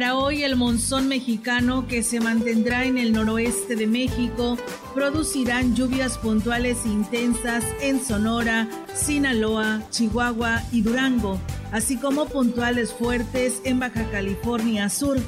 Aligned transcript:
Para 0.00 0.16
hoy 0.16 0.44
el 0.44 0.56
monzón 0.56 1.08
mexicano 1.08 1.86
que 1.86 2.02
se 2.02 2.20
mantendrá 2.20 2.86
en 2.86 2.96
el 2.96 3.12
noroeste 3.12 3.76
de 3.76 3.86
México 3.86 4.56
producirán 4.94 5.76
lluvias 5.76 6.16
puntuales 6.16 6.86
intensas 6.86 7.62
en 7.82 8.02
Sonora, 8.02 8.66
Sinaloa, 8.94 9.82
Chihuahua 9.90 10.62
y 10.72 10.80
Durango 10.80 11.38
así 11.70 11.98
como 11.98 12.24
puntuales 12.24 12.94
fuertes 12.94 13.60
en 13.64 13.78
Baja 13.78 14.10
California 14.10 14.88
Sur, 14.88 15.18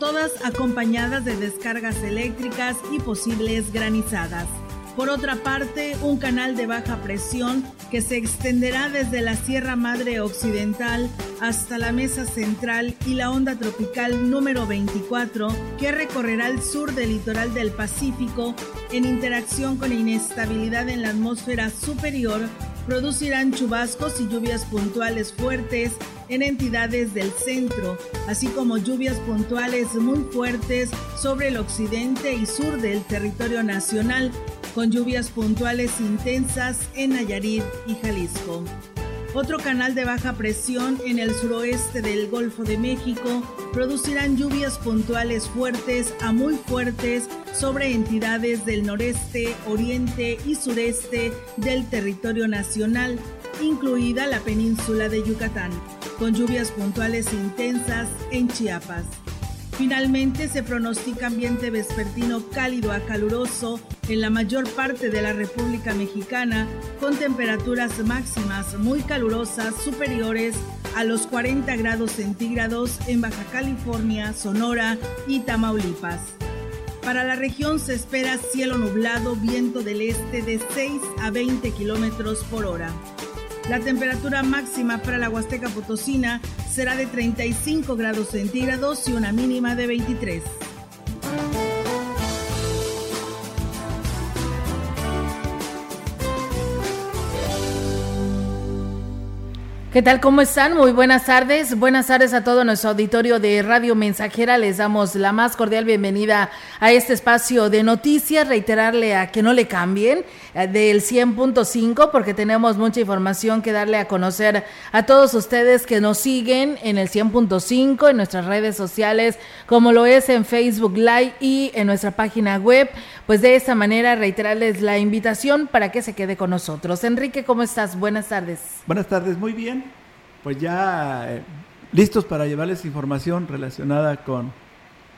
todas 0.00 0.32
acompañadas 0.44 1.24
de 1.24 1.36
descargas 1.36 2.02
eléctricas 2.02 2.76
y 2.90 2.98
posibles 2.98 3.72
granizadas. 3.72 4.48
Por 4.96 5.10
otra 5.10 5.36
parte, 5.36 5.94
un 6.00 6.16
canal 6.16 6.56
de 6.56 6.66
baja 6.66 6.96
presión 7.02 7.62
que 7.90 8.00
se 8.00 8.16
extenderá 8.16 8.88
desde 8.88 9.20
la 9.20 9.36
Sierra 9.36 9.76
Madre 9.76 10.20
Occidental 10.20 11.10
hasta 11.40 11.76
la 11.76 11.92
Mesa 11.92 12.24
Central 12.24 12.96
y 13.04 13.12
la 13.12 13.30
onda 13.30 13.56
tropical 13.56 14.30
número 14.30 14.66
24 14.66 15.48
que 15.78 15.92
recorrerá 15.92 16.48
el 16.48 16.62
sur 16.62 16.94
del 16.94 17.10
litoral 17.10 17.52
del 17.52 17.72
Pacífico 17.72 18.54
en 18.90 19.04
interacción 19.04 19.76
con 19.76 19.92
inestabilidad 19.92 20.88
en 20.88 21.02
la 21.02 21.10
atmósfera 21.10 21.68
superior 21.68 22.40
producirán 22.86 23.52
chubascos 23.52 24.20
y 24.20 24.28
lluvias 24.28 24.64
puntuales 24.64 25.32
fuertes 25.32 25.92
en 26.28 26.42
entidades 26.42 27.14
del 27.14 27.30
centro, 27.32 27.98
así 28.28 28.46
como 28.48 28.78
lluvias 28.78 29.18
puntuales 29.18 29.94
muy 29.94 30.24
fuertes 30.32 30.90
sobre 31.20 31.48
el 31.48 31.56
occidente 31.56 32.34
y 32.34 32.46
sur 32.46 32.80
del 32.80 33.02
territorio 33.02 33.62
nacional, 33.62 34.32
con 34.76 34.90
lluvias 34.90 35.30
puntuales 35.30 36.00
intensas 36.00 36.76
en 36.94 37.14
Nayarit 37.14 37.62
y 37.86 37.94
Jalisco. 37.94 38.62
Otro 39.32 39.58
canal 39.58 39.94
de 39.94 40.04
baja 40.04 40.34
presión 40.34 40.98
en 41.06 41.18
el 41.18 41.34
suroeste 41.34 42.02
del 42.02 42.28
Golfo 42.28 42.62
de 42.62 42.76
México 42.76 43.42
producirán 43.72 44.36
lluvias 44.36 44.76
puntuales 44.76 45.44
fuertes 45.48 46.12
a 46.20 46.30
muy 46.30 46.56
fuertes 46.56 47.26
sobre 47.54 47.92
entidades 47.92 48.66
del 48.66 48.84
noreste, 48.84 49.54
oriente 49.66 50.36
y 50.44 50.56
sureste 50.56 51.32
del 51.56 51.88
territorio 51.88 52.46
nacional, 52.46 53.18
incluida 53.62 54.26
la 54.26 54.40
península 54.40 55.08
de 55.08 55.22
Yucatán, 55.26 55.70
con 56.18 56.34
lluvias 56.34 56.70
puntuales 56.70 57.32
intensas 57.32 58.08
en 58.30 58.48
Chiapas. 58.48 59.06
Finalmente 59.78 60.48
se 60.48 60.62
pronostica 60.62 61.26
ambiente 61.26 61.70
vespertino 61.70 62.48
cálido 62.48 62.92
a 62.92 63.00
caluroso 63.00 63.78
en 64.08 64.22
la 64.22 64.30
mayor 64.30 64.66
parte 64.70 65.10
de 65.10 65.20
la 65.20 65.34
República 65.34 65.92
Mexicana, 65.92 66.66
con 66.98 67.14
temperaturas 67.16 67.98
máximas 67.98 68.78
muy 68.78 69.02
calurosas 69.02 69.74
superiores 69.74 70.56
a 70.94 71.04
los 71.04 71.26
40 71.26 71.76
grados 71.76 72.12
centígrados 72.12 72.98
en 73.06 73.20
Baja 73.20 73.44
California, 73.52 74.32
Sonora 74.32 74.96
y 75.26 75.40
Tamaulipas. 75.40 76.20
Para 77.02 77.24
la 77.24 77.36
región 77.36 77.78
se 77.78 77.94
espera 77.94 78.38
cielo 78.38 78.78
nublado, 78.78 79.36
viento 79.36 79.82
del 79.82 80.00
este 80.00 80.40
de 80.40 80.58
6 80.74 81.02
a 81.20 81.30
20 81.30 81.70
kilómetros 81.72 82.44
por 82.44 82.64
hora. 82.64 82.90
La 83.68 83.80
temperatura 83.80 84.44
máxima 84.44 84.98
para 84.98 85.18
la 85.18 85.28
Huasteca 85.28 85.68
Potosina 85.68 86.40
será 86.70 86.94
de 86.94 87.06
35 87.06 87.96
grados 87.96 88.28
centígrados 88.28 89.08
y 89.08 89.12
una 89.12 89.32
mínima 89.32 89.74
de 89.74 89.88
23. 89.88 90.42
¿Qué 99.96 100.02
tal? 100.02 100.20
¿Cómo 100.20 100.42
están? 100.42 100.76
Muy 100.76 100.92
buenas 100.92 101.24
tardes. 101.24 101.78
Buenas 101.78 102.08
tardes 102.08 102.34
a 102.34 102.44
todo 102.44 102.64
nuestro 102.64 102.90
auditorio 102.90 103.40
de 103.40 103.62
Radio 103.62 103.94
Mensajera. 103.94 104.58
Les 104.58 104.76
damos 104.76 105.14
la 105.14 105.32
más 105.32 105.56
cordial 105.56 105.86
bienvenida 105.86 106.50
a 106.80 106.92
este 106.92 107.14
espacio 107.14 107.70
de 107.70 107.82
noticias. 107.82 108.46
Reiterarle 108.46 109.16
a 109.16 109.32
que 109.32 109.42
no 109.42 109.54
le 109.54 109.66
cambien 109.68 110.22
del 110.66 111.02
100.5 111.02 112.10
porque 112.10 112.34
tenemos 112.34 112.76
mucha 112.76 113.00
información 113.00 113.62
que 113.62 113.72
darle 113.72 113.98
a 113.98 114.08
conocer 114.08 114.64
a 114.92 115.04
todos 115.04 115.34
ustedes 115.34 115.86
que 115.86 116.00
nos 116.00 116.18
siguen 116.18 116.78
en 116.82 116.98
el 116.98 117.08
100.5 117.08 118.10
en 118.10 118.16
nuestras 118.16 118.46
redes 118.46 118.76
sociales 118.76 119.38
como 119.66 119.92
lo 119.92 120.06
es 120.06 120.28
en 120.28 120.44
Facebook 120.44 120.96
Live 120.96 121.34
y 121.40 121.70
en 121.74 121.86
nuestra 121.86 122.12
página 122.12 122.56
web. 122.56 122.88
Pues 123.26 123.42
de 123.42 123.56
esta 123.56 123.74
manera 123.74 124.14
reiterarles 124.14 124.80
la 124.80 124.98
invitación 124.98 125.66
para 125.66 125.92
que 125.92 126.02
se 126.02 126.14
quede 126.14 126.36
con 126.36 126.50
nosotros. 126.50 127.04
Enrique, 127.04 127.44
¿cómo 127.44 127.62
estás? 127.62 127.98
Buenas 127.98 128.28
tardes. 128.28 128.60
Buenas 128.86 129.06
tardes, 129.06 129.36
muy 129.36 129.52
bien 129.52 129.84
pues 130.46 130.60
ya 130.60 131.26
eh, 131.28 131.42
listos 131.90 132.24
para 132.24 132.46
llevarles 132.46 132.84
información 132.84 133.48
relacionada 133.48 134.18
con 134.18 134.52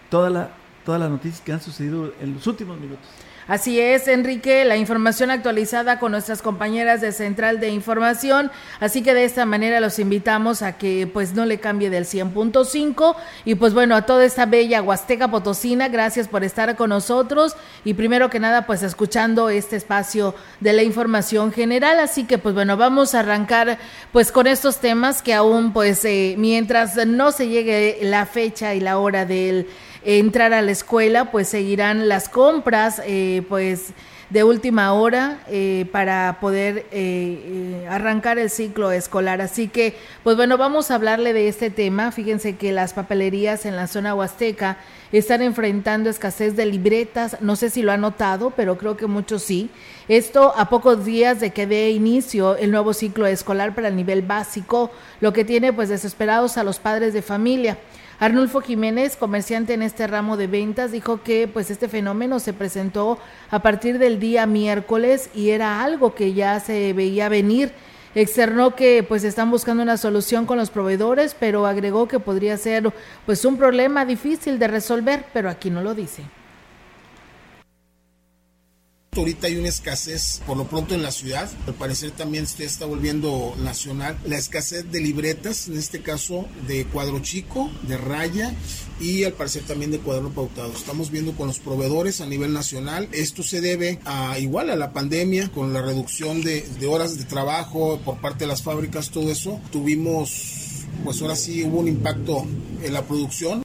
toda 0.08 0.30
la, 0.30 0.50
todas 0.86 0.98
las 0.98 1.10
noticias 1.10 1.42
que 1.42 1.52
han 1.52 1.60
sucedido 1.60 2.14
en 2.18 2.32
los 2.32 2.46
últimos 2.46 2.80
minutos. 2.80 3.06
Así 3.48 3.80
es, 3.80 4.08
Enrique, 4.08 4.66
la 4.66 4.76
información 4.76 5.30
actualizada 5.30 5.98
con 5.98 6.12
nuestras 6.12 6.42
compañeras 6.42 7.00
de 7.00 7.12
Central 7.12 7.60
de 7.60 7.70
Información, 7.70 8.50
así 8.78 9.02
que 9.02 9.14
de 9.14 9.24
esta 9.24 9.46
manera 9.46 9.80
los 9.80 9.98
invitamos 9.98 10.60
a 10.60 10.76
que 10.76 11.06
pues 11.10 11.32
no 11.32 11.46
le 11.46 11.58
cambie 11.58 11.88
del 11.88 12.04
100.5 12.04 13.16
y 13.46 13.54
pues 13.54 13.72
bueno, 13.72 13.96
a 13.96 14.02
toda 14.02 14.26
esta 14.26 14.44
bella 14.44 14.82
Huasteca 14.82 15.30
Potosina, 15.30 15.88
gracias 15.88 16.28
por 16.28 16.44
estar 16.44 16.76
con 16.76 16.90
nosotros. 16.90 17.56
Y 17.86 17.94
primero 17.94 18.28
que 18.28 18.38
nada 18.38 18.66
pues 18.66 18.82
escuchando 18.82 19.48
este 19.48 19.76
espacio 19.76 20.34
de 20.60 20.74
la 20.74 20.82
información 20.82 21.50
general, 21.50 22.00
así 22.00 22.24
que 22.24 22.36
pues 22.36 22.54
bueno, 22.54 22.76
vamos 22.76 23.14
a 23.14 23.20
arrancar 23.20 23.78
pues 24.12 24.30
con 24.30 24.46
estos 24.46 24.76
temas 24.80 25.22
que 25.22 25.32
aún 25.32 25.72
pues 25.72 26.04
eh, 26.04 26.34
mientras 26.36 26.96
no 27.06 27.32
se 27.32 27.48
llegue 27.48 27.98
la 28.02 28.26
fecha 28.26 28.74
y 28.74 28.80
la 28.80 28.98
hora 28.98 29.24
del 29.24 29.68
entrar 30.04 30.52
a 30.52 30.62
la 30.62 30.70
escuela, 30.70 31.30
pues 31.30 31.48
seguirán 31.48 32.08
las 32.08 32.28
compras, 32.28 33.02
eh, 33.04 33.42
pues 33.48 33.92
de 34.30 34.44
última 34.44 34.92
hora 34.92 35.38
eh, 35.48 35.86
para 35.90 36.36
poder 36.40 36.86
eh, 36.90 37.86
arrancar 37.88 38.38
el 38.38 38.50
ciclo 38.50 38.92
escolar. 38.92 39.40
Así 39.40 39.68
que, 39.68 39.96
pues 40.22 40.36
bueno, 40.36 40.58
vamos 40.58 40.90
a 40.90 40.96
hablarle 40.96 41.32
de 41.32 41.48
este 41.48 41.70
tema. 41.70 42.12
Fíjense 42.12 42.56
que 42.56 42.72
las 42.72 42.92
papelerías 42.92 43.64
en 43.64 43.74
la 43.74 43.86
zona 43.86 44.14
huasteca 44.14 44.76
están 45.12 45.40
enfrentando 45.40 46.10
escasez 46.10 46.56
de 46.56 46.66
libretas. 46.66 47.38
No 47.40 47.56
sé 47.56 47.70
si 47.70 47.80
lo 47.80 47.92
han 47.92 48.02
notado, 48.02 48.52
pero 48.54 48.76
creo 48.76 48.96
que 48.98 49.06
muchos 49.06 49.42
sí. 49.42 49.70
Esto 50.08 50.52
a 50.56 50.68
pocos 50.68 51.06
días 51.06 51.40
de 51.40 51.50
que 51.50 51.66
dé 51.66 51.90
inicio 51.90 52.56
el 52.56 52.70
nuevo 52.70 52.92
ciclo 52.92 53.26
escolar 53.26 53.74
para 53.74 53.88
el 53.88 53.96
nivel 53.96 54.20
básico, 54.22 54.90
lo 55.20 55.32
que 55.32 55.44
tiene 55.44 55.72
pues 55.72 55.88
desesperados 55.88 56.58
a 56.58 56.64
los 56.64 56.78
padres 56.78 57.14
de 57.14 57.22
familia. 57.22 57.78
Arnulfo 58.20 58.60
Jiménez, 58.60 59.14
comerciante 59.14 59.74
en 59.74 59.82
este 59.82 60.08
ramo 60.08 60.36
de 60.36 60.48
ventas, 60.48 60.90
dijo 60.90 61.22
que 61.22 61.46
pues 61.46 61.70
este 61.70 61.88
fenómeno 61.88 62.40
se 62.40 62.52
presentó 62.52 63.16
a 63.48 63.62
partir 63.62 63.98
del 63.98 64.18
día 64.18 64.44
miércoles 64.44 65.30
y 65.36 65.50
era 65.50 65.84
algo 65.84 66.16
que 66.16 66.32
ya 66.32 66.58
se 66.58 66.92
veía 66.94 67.28
venir. 67.28 67.70
Externó 68.16 68.74
que 68.74 69.04
pues 69.04 69.22
están 69.22 69.52
buscando 69.52 69.84
una 69.84 69.96
solución 69.96 70.46
con 70.46 70.58
los 70.58 70.70
proveedores, 70.70 71.36
pero 71.38 71.64
agregó 71.64 72.08
que 72.08 72.18
podría 72.18 72.56
ser 72.56 72.92
pues 73.24 73.44
un 73.44 73.56
problema 73.56 74.04
difícil 74.04 74.58
de 74.58 74.66
resolver, 74.66 75.24
pero 75.32 75.48
aquí 75.48 75.70
no 75.70 75.82
lo 75.82 75.94
dice. 75.94 76.24
Ahorita 79.18 79.48
hay 79.48 79.56
una 79.56 79.68
escasez, 79.68 80.40
por 80.46 80.56
lo 80.56 80.68
pronto 80.68 80.94
en 80.94 81.02
la 81.02 81.10
ciudad, 81.10 81.50
al 81.66 81.74
parecer 81.74 82.12
también 82.12 82.46
se 82.46 82.64
está 82.64 82.86
volviendo 82.86 83.52
nacional, 83.58 84.16
la 84.24 84.38
escasez 84.38 84.90
de 84.92 85.00
libretas, 85.00 85.66
en 85.66 85.76
este 85.76 86.02
caso 86.02 86.46
de 86.68 86.84
cuadro 86.84 87.18
chico, 87.18 87.68
de 87.82 87.96
raya 87.96 88.54
y 89.00 89.24
al 89.24 89.32
parecer 89.32 89.64
también 89.64 89.90
de 89.90 89.98
cuaderno 89.98 90.30
pautado. 90.30 90.72
Estamos 90.72 91.10
viendo 91.10 91.32
con 91.32 91.48
los 91.48 91.58
proveedores 91.58 92.20
a 92.20 92.26
nivel 92.26 92.52
nacional. 92.52 93.08
Esto 93.10 93.42
se 93.42 93.60
debe 93.60 93.98
a 94.04 94.38
igual 94.38 94.70
a 94.70 94.76
la 94.76 94.92
pandemia, 94.92 95.50
con 95.50 95.72
la 95.72 95.82
reducción 95.82 96.42
de, 96.42 96.62
de 96.78 96.86
horas 96.86 97.18
de 97.18 97.24
trabajo 97.24 98.00
por 98.04 98.20
parte 98.20 98.44
de 98.44 98.48
las 98.48 98.62
fábricas, 98.62 99.10
todo 99.10 99.32
eso. 99.32 99.60
Tuvimos, 99.72 100.86
pues 101.02 101.20
ahora 101.20 101.34
sí 101.34 101.64
hubo 101.64 101.80
un 101.80 101.88
impacto 101.88 102.46
en 102.84 102.92
la 102.92 103.04
producción. 103.04 103.64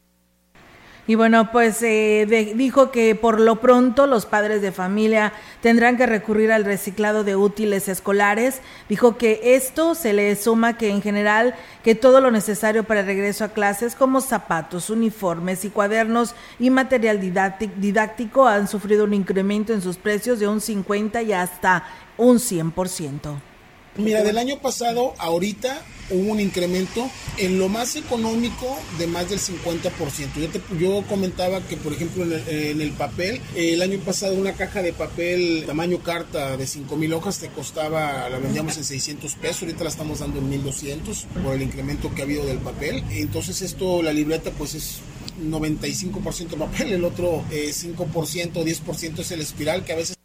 Y 1.05 1.15
bueno, 1.15 1.51
pues 1.51 1.83
eh, 1.83 2.53
dijo 2.55 2.89
que 2.89 3.13
por 3.13 3.41
lo 3.41 3.59
pronto 3.59 4.07
los 4.07 4.25
padres 4.25 4.61
de 4.61 4.71
familia 4.71 5.33
tendrán 5.61 5.97
que 5.97 6.05
recurrir 6.05 6.49
al 6.53 6.63
reciclado 6.63 7.25
de 7.25 7.35
útiles 7.35 7.89
escolares. 7.89 8.61
Dijo 8.87 9.17
que 9.17 9.41
esto 9.55 9.95
se 9.95 10.13
le 10.13 10.33
suma 10.37 10.77
que 10.77 10.89
en 10.89 11.01
general 11.01 11.55
que 11.83 11.93
todo 11.93 12.21
lo 12.21 12.31
necesario 12.31 12.85
para 12.85 13.01
el 13.01 13.05
regreso 13.05 13.43
a 13.43 13.49
clases 13.49 13.95
como 13.95 14.21
zapatos, 14.21 14.89
uniformes 14.89 15.65
y 15.65 15.69
cuadernos 15.69 16.35
y 16.57 16.69
material 16.69 17.19
didáctico 17.19 18.47
han 18.47 18.69
sufrido 18.69 19.03
un 19.03 19.13
incremento 19.13 19.73
en 19.73 19.81
sus 19.81 19.97
precios 19.97 20.39
de 20.39 20.47
un 20.47 20.61
50 20.61 21.21
y 21.21 21.33
hasta 21.33 21.83
un 22.15 22.37
100%. 22.37 23.52
Mira, 23.97 24.23
del 24.23 24.39
año 24.39 24.57
pasado 24.59 25.13
ahorita 25.19 25.83
hubo 26.09 26.31
un 26.31 26.39
incremento 26.39 27.09
en 27.37 27.59
lo 27.59 27.69
más 27.69 27.95
económico 27.95 28.77
de 28.97 29.05
más 29.05 29.29
del 29.29 29.39
50%. 29.39 29.91
Yo, 30.35 30.77
yo 30.77 31.03
comentaba 31.07 31.61
que, 31.61 31.77
por 31.77 31.93
ejemplo, 31.93 32.23
en 32.23 32.81
el, 32.81 32.91
papel, 32.93 33.39
el 33.55 33.81
año 33.83 33.99
pasado 33.99 34.33
una 34.33 34.53
caja 34.53 34.81
de 34.81 34.93
papel 34.93 35.63
tamaño 35.67 35.99
carta 35.99 36.57
de 36.57 36.65
5 36.65 36.95
mil 36.95 37.13
hojas 37.13 37.37
te 37.37 37.49
costaba, 37.49 38.27
la 38.29 38.39
vendíamos 38.39 38.77
en 38.77 38.83
600 38.83 39.35
pesos, 39.35 39.63
ahorita 39.63 39.83
la 39.83 39.91
estamos 39.91 40.19
dando 40.19 40.39
en 40.39 40.49
1200 40.49 41.27
por 41.43 41.53
el 41.53 41.61
incremento 41.61 42.13
que 42.13 42.21
ha 42.21 42.25
habido 42.25 42.45
del 42.45 42.59
papel. 42.59 43.03
Entonces 43.11 43.61
esto, 43.61 44.01
la 44.01 44.11
libreta 44.11 44.49
pues 44.51 44.73
es 44.73 45.01
95% 45.39 46.57
papel, 46.57 46.93
el 46.93 47.03
otro 47.03 47.43
5% 47.51 48.55
o 48.55 48.65
10% 48.65 49.19
es 49.19 49.31
el 49.31 49.41
espiral 49.41 49.85
que 49.85 49.93
a 49.93 49.97
veces... 49.97 50.15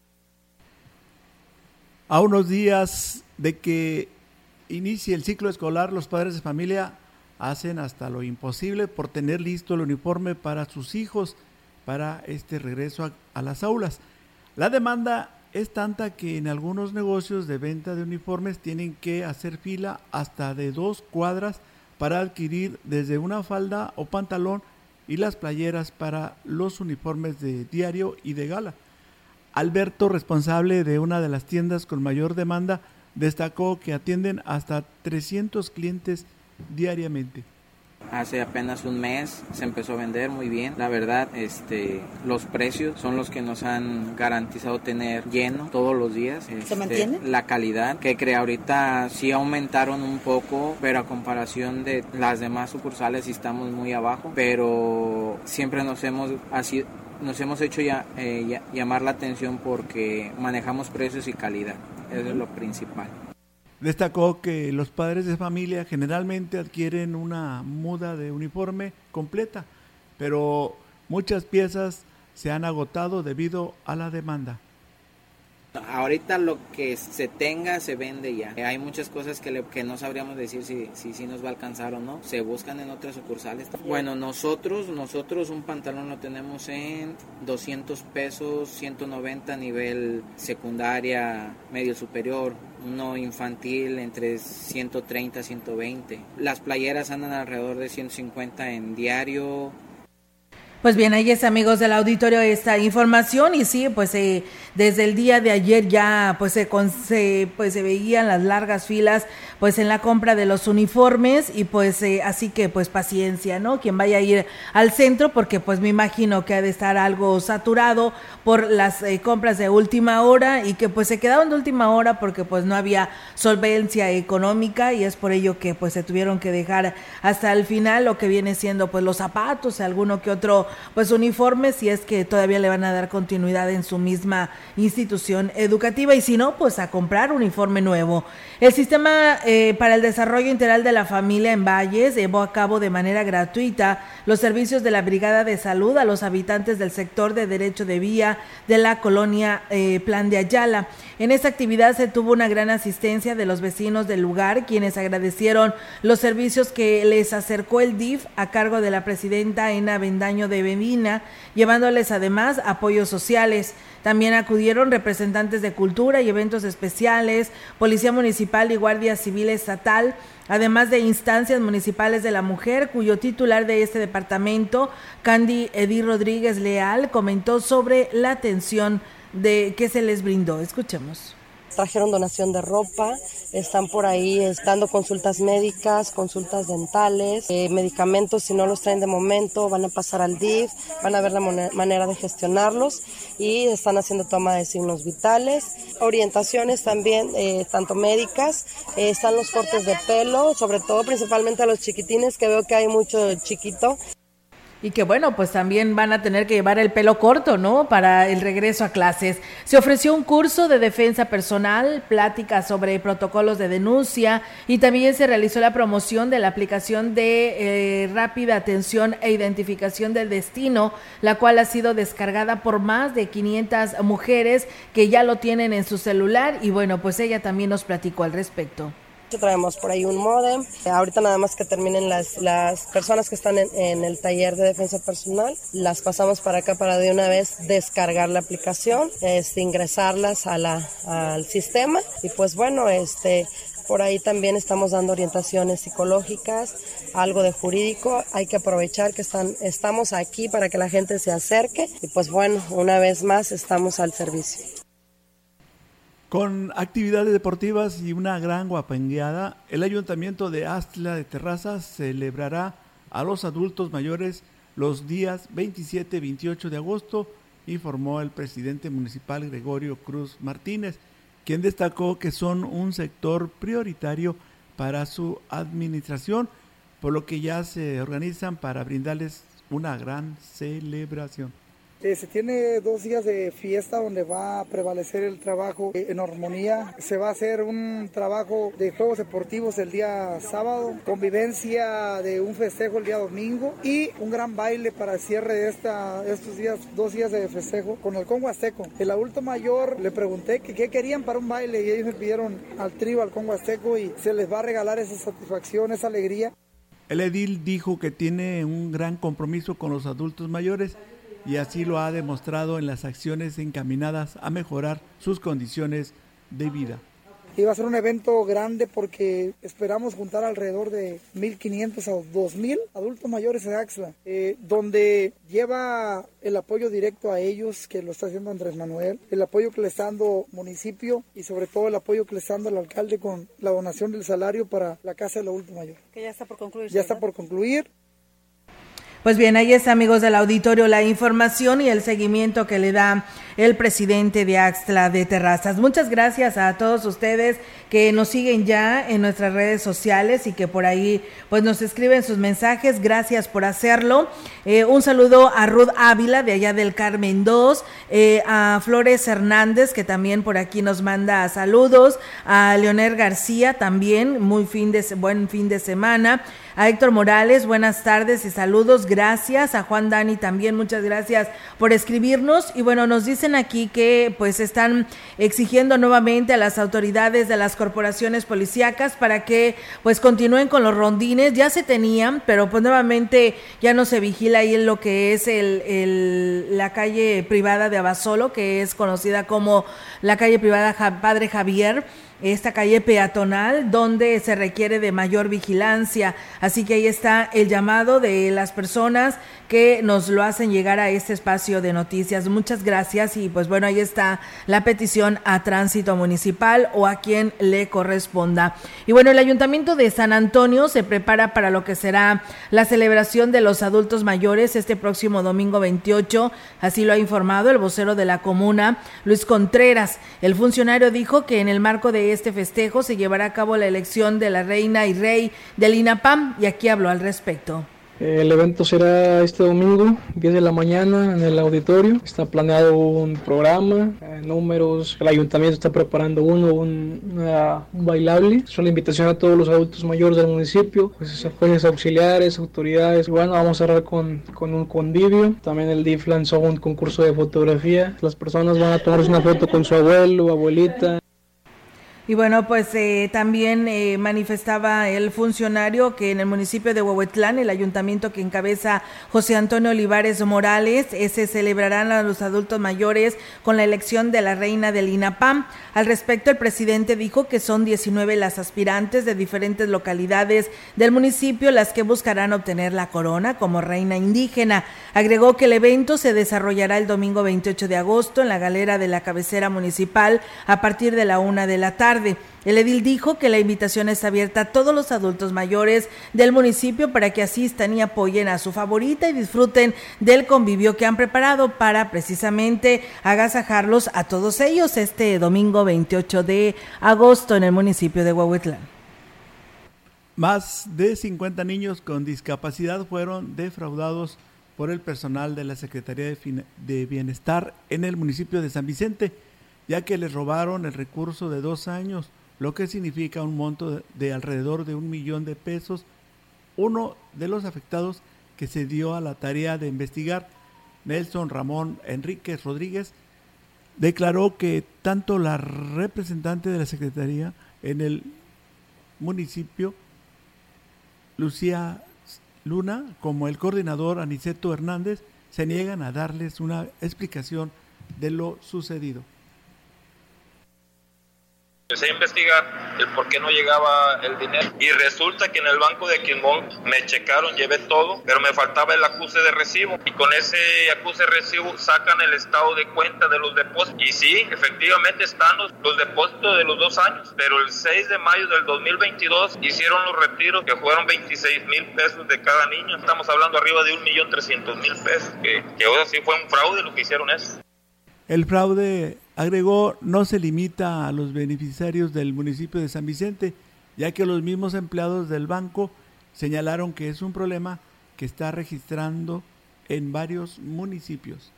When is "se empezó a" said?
39.53-39.97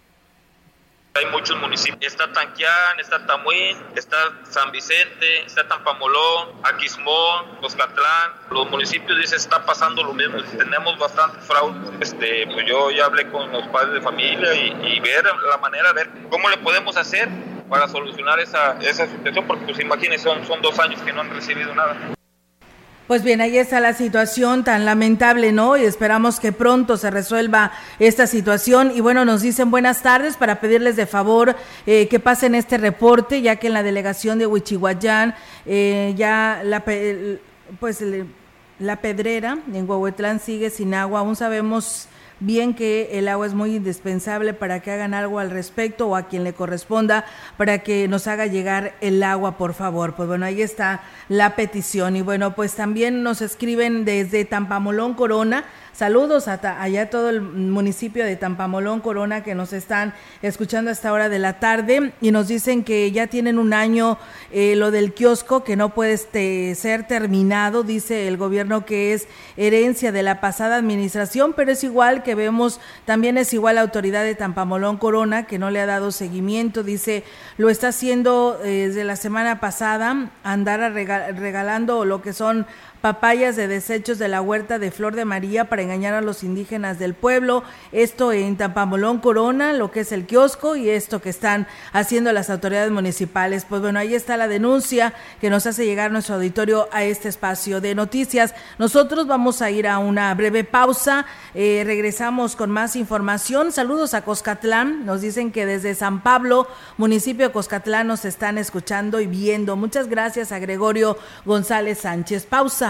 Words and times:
Hay 1.15 1.25
muchos 1.33 1.59
municipios. 1.59 2.13
Está 2.13 2.31
Tanquián, 2.31 3.01
está 3.01 3.25
Tamuín, 3.27 3.79
está 3.97 4.17
San 4.45 4.71
Vicente, 4.73 5.45
está 5.47 5.67
Tampamolón, 5.67 6.61
Aquismón, 6.63 7.57
Coscatlán. 7.63 8.33
Los 8.51 8.71
municipios 8.71 9.19
dice 9.19 9.37
está 9.37 9.65
pasando 9.65 10.05
lo 10.05 10.13
mismo. 10.13 10.43
Tenemos 10.57 10.99
bastante 10.99 11.41
fraude. 11.41 11.81
Este, 12.01 12.47
pues 12.47 12.67
yo 12.69 12.91
ya 12.91 13.07
hablé 13.07 13.29
con 13.31 13.51
los 13.51 13.67
padres 13.69 13.95
de 13.95 14.01
familia 14.03 14.55
y, 14.55 14.97
y 14.97 15.01
ver 15.01 15.25
la 15.25 15.57
manera, 15.57 15.95
ver 15.95 16.11
cómo 16.29 16.49
le 16.51 16.59
podemos 16.59 16.97
hacer 16.99 17.29
para 17.71 17.89
solucionar 17.89 18.39
esa, 18.41 18.77
esa 18.81 19.07
situación, 19.07 19.47
porque 19.47 19.65
pues 19.65 19.81
imagínense, 19.81 20.25
son, 20.25 20.45
son 20.45 20.61
dos 20.61 20.79
años 20.79 21.01
que 21.01 21.13
no 21.13 21.21
han 21.23 21.31
recibido 21.31 21.75
nada. 21.75 21.97
Pues 23.07 23.25
bien, 23.25 23.41
ahí 23.41 23.59
está 23.59 23.81
la 23.81 23.93
situación 23.93 24.63
tan 24.63 24.85
lamentable, 24.85 25.51
¿no? 25.51 25.77
Y 25.77 25.85
esperamos 25.85 26.39
que 26.39 26.53
pronto 26.53 26.97
se 26.97 27.11
resuelva 27.11 27.73
esta 27.99 28.29
situación. 28.29 28.93
Y 28.95 29.01
bueno, 29.01 29.25
nos 29.25 29.43
dicen 29.43 29.73
buenas 29.73 30.03
tardes 30.03 30.37
para 30.37 30.61
pedirles 30.61 30.95
de 30.95 31.07
favor 31.07 31.57
eh, 31.87 32.07
que 32.07 32.21
pasen 32.21 32.55
este 32.55 32.79
reporte, 32.79 33.43
ya 33.43 33.57
que 33.57 33.67
en 33.67 33.73
la 33.73 33.83
delegación 33.83 34.39
de 34.39 34.47
Huichihuayán 34.47 35.35
eh, 35.67 36.15
ya 36.17 36.61
la, 36.65 36.85
pues 37.81 38.05
la 38.79 38.97
pedrera 38.97 39.59
en 39.75 39.91
Huehuetlán 39.91 40.39
sigue 40.39 40.71
sin 40.71 40.95
agua. 40.95 41.19
Aún 41.19 41.35
sabemos 41.35 42.07
bien 42.41 42.75
que 42.75 43.19
el 43.19 43.29
agua 43.29 43.47
es 43.47 43.55
muy 43.55 43.77
indispensable 43.77 44.55
para 44.55 44.81
que 44.81 44.91
hagan 44.91 45.15
algo 45.15 45.39
al 45.39 45.51
respecto 45.51 46.09
o 46.09 46.17
a 46.17 46.29
quien 46.29 46.45
le 46.45 46.53
corresponda 46.53 47.25
para 47.57 47.81
que 47.81 48.09
nos 48.09 48.27
haga 48.27 48.47
llegar 48.47 48.95
el 49.01 49.23
agua, 49.23 49.57
por 49.57 49.75
favor. 49.75 50.15
Pues 50.15 50.29
bueno, 50.29 50.47
ahí 50.47 50.63
está 50.63 51.03
la 51.29 51.55
petición. 51.55 52.17
Y 52.17 52.23
bueno, 52.23 52.55
pues 52.55 52.75
también 52.75 53.23
nos 53.23 53.43
escriben 53.43 54.05
desde 54.05 54.45
Tampamolón 54.45 55.15
Corona 55.15 55.65
Saludos 55.93 56.49
a 56.49 56.61
allá 56.83 57.11
todo 57.11 57.29
el 57.29 57.41
municipio 57.41 58.25
de 58.25 58.37
Tampamolón, 58.37 59.01
Corona, 59.01 59.43
que 59.43 59.55
nos 59.55 59.73
están 59.73 60.15
escuchando 60.41 60.91
a 60.91 60.93
esta 60.93 61.13
hora 61.13 61.29
de 61.29 61.39
la 61.39 61.59
tarde. 61.59 62.13
Y 62.21 62.31
nos 62.31 62.49
dicen 62.49 62.85
que 62.85 63.11
ya 63.13 63.27
tienen 63.27 63.59
un 63.59 63.73
año 63.73 64.17
eh, 64.53 64.77
lo 64.77 64.91
del 64.91 65.13
kiosco 65.13 65.65
que 65.65 65.77
no 65.77 65.91
puede 65.91 66.13
este, 66.13 66.75
ser 66.75 67.07
terminado, 67.07 67.83
dice 67.83 68.29
el 68.29 68.37
gobierno 68.37 68.87
que 68.87 69.13
es 69.13 69.27
herencia 69.57 70.13
de 70.13 70.23
la 70.23 70.41
pasada 70.41 70.77
administración, 70.77 71.53
pero 71.55 71.73
es 71.73 71.85
igual 71.85 72.23
que 72.23 72.35
vemos, 72.35 72.81
también 73.05 73.37
es 73.37 73.53
igual 73.53 73.75
la 73.75 73.83
autoridad 73.83 74.23
de 74.25 74.35
Tampamolón, 74.35 74.97
Corona, 74.97 75.47
que 75.47 75.59
no 75.59 75.71
le 75.71 75.81
ha 75.81 75.87
dado 75.87 76.13
seguimiento, 76.13 76.83
dice, 76.83 77.25
lo 77.59 77.69
está 77.69 77.89
haciendo 77.89 78.59
eh, 78.65 78.87
desde 78.89 79.05
la 79.05 79.17
semana 79.17 79.61
pasada, 79.61 80.31
andar 80.43 80.81
regalando 80.93 82.05
lo 82.05 82.23
que 82.23 82.33
son 82.33 82.67
papayas 83.01 83.57
de 83.57 83.67
desechos 83.67 84.19
de 84.19 84.29
la 84.29 84.43
huerta 84.43 84.79
de 84.79 84.91
Flor 84.91 85.15
de 85.15 85.25
María 85.25 85.69
para 85.69 85.83
engañar 85.83 86.15
a 86.15 86.21
los 86.21 86.45
indígenas 86.45 86.99
del 86.99 87.15
pueblo. 87.15 87.63
Esto 87.93 88.33
en 88.33 88.57
Tampamolón 88.57 89.19
Corona, 89.19 89.73
lo 89.73 89.91
que 89.91 90.01
es 90.01 90.13
el 90.13 90.27
kiosco 90.27 90.77
y 90.77 90.91
esto 90.91 91.21
que 91.23 91.31
están 91.31 91.67
haciendo 91.93 92.33
las 92.33 92.51
autoridades 92.51 92.91
municipales. 92.91 93.65
Pues 93.69 93.81
bueno, 93.81 93.99
ahí 93.99 94.15
está 94.15 94.37
la 94.37 94.49
denuncia 94.49 95.15
que 95.41 95.51
nos 95.51 95.67
hace 95.67 95.87
llegar 95.87 96.13
nuestro 96.13 96.35
auditorio 96.35 96.89
a 96.93 97.05
este 97.05 97.29
espacio 97.29 97.81
de 97.81 97.95
noticias. 97.95 98.55
Nosotros 98.79 99.27
vamos 99.27 99.63
a 99.63 99.71
ir 99.71 99.89
a 99.89 99.99
una 99.99 100.35
breve 100.35 100.65
pausa. 100.65 101.25
Eh, 101.55 101.83
regresamos 101.87 102.57
con 102.57 102.71
más 102.71 102.97
información. 102.97 103.73
Saludos 103.73 104.15
a 104.15 104.23
Coscatlán. 104.23 105.07
Nos 105.07 105.23
dicen 105.23 105.53
que 105.53 105.65
desde 105.65 105.95
San 105.95 106.23
Pablo, 106.23 106.69
municipio 106.99 107.47
de 107.47 107.53
Coscatlán, 107.53 108.07
nos 108.07 108.25
están 108.25 108.59
escuchando 108.59 109.21
y 109.21 109.27
viendo. 109.27 109.77
Muchas 109.77 110.09
gracias 110.09 110.53
a 110.53 110.59
Gregorio 110.59 111.17
González 111.45 112.01
Sánchez. 112.01 112.47
Pausa 112.47 112.90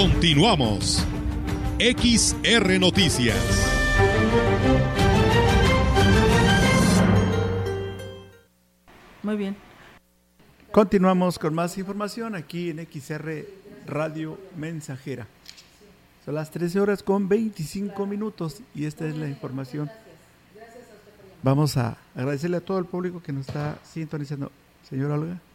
Continuamos. 0.00 1.04
XR 1.80 2.78
Noticias. 2.78 3.36
Muy 9.24 9.36
bien. 9.36 9.56
Continuamos 10.70 11.40
con 11.40 11.52
más 11.52 11.76
información 11.78 12.36
aquí 12.36 12.70
en 12.70 12.86
XR 12.86 13.44
Radio 13.88 14.38
Mensajera. 14.56 15.26
Son 16.24 16.36
las 16.36 16.52
13 16.52 16.78
horas 16.78 17.02
con 17.02 17.28
25 17.28 18.06
minutos 18.06 18.62
y 18.76 18.84
esta 18.84 19.04
es 19.04 19.16
la 19.16 19.28
información. 19.28 19.90
Vamos 21.42 21.76
a 21.76 21.96
agradecerle 22.14 22.58
a 22.58 22.60
todo 22.60 22.78
el 22.78 22.84
público 22.84 23.20
que 23.20 23.32
nos 23.32 23.48
está 23.48 23.80
sintonizando. 23.82 24.52
Señora 24.88 25.14
Olga. 25.14 25.47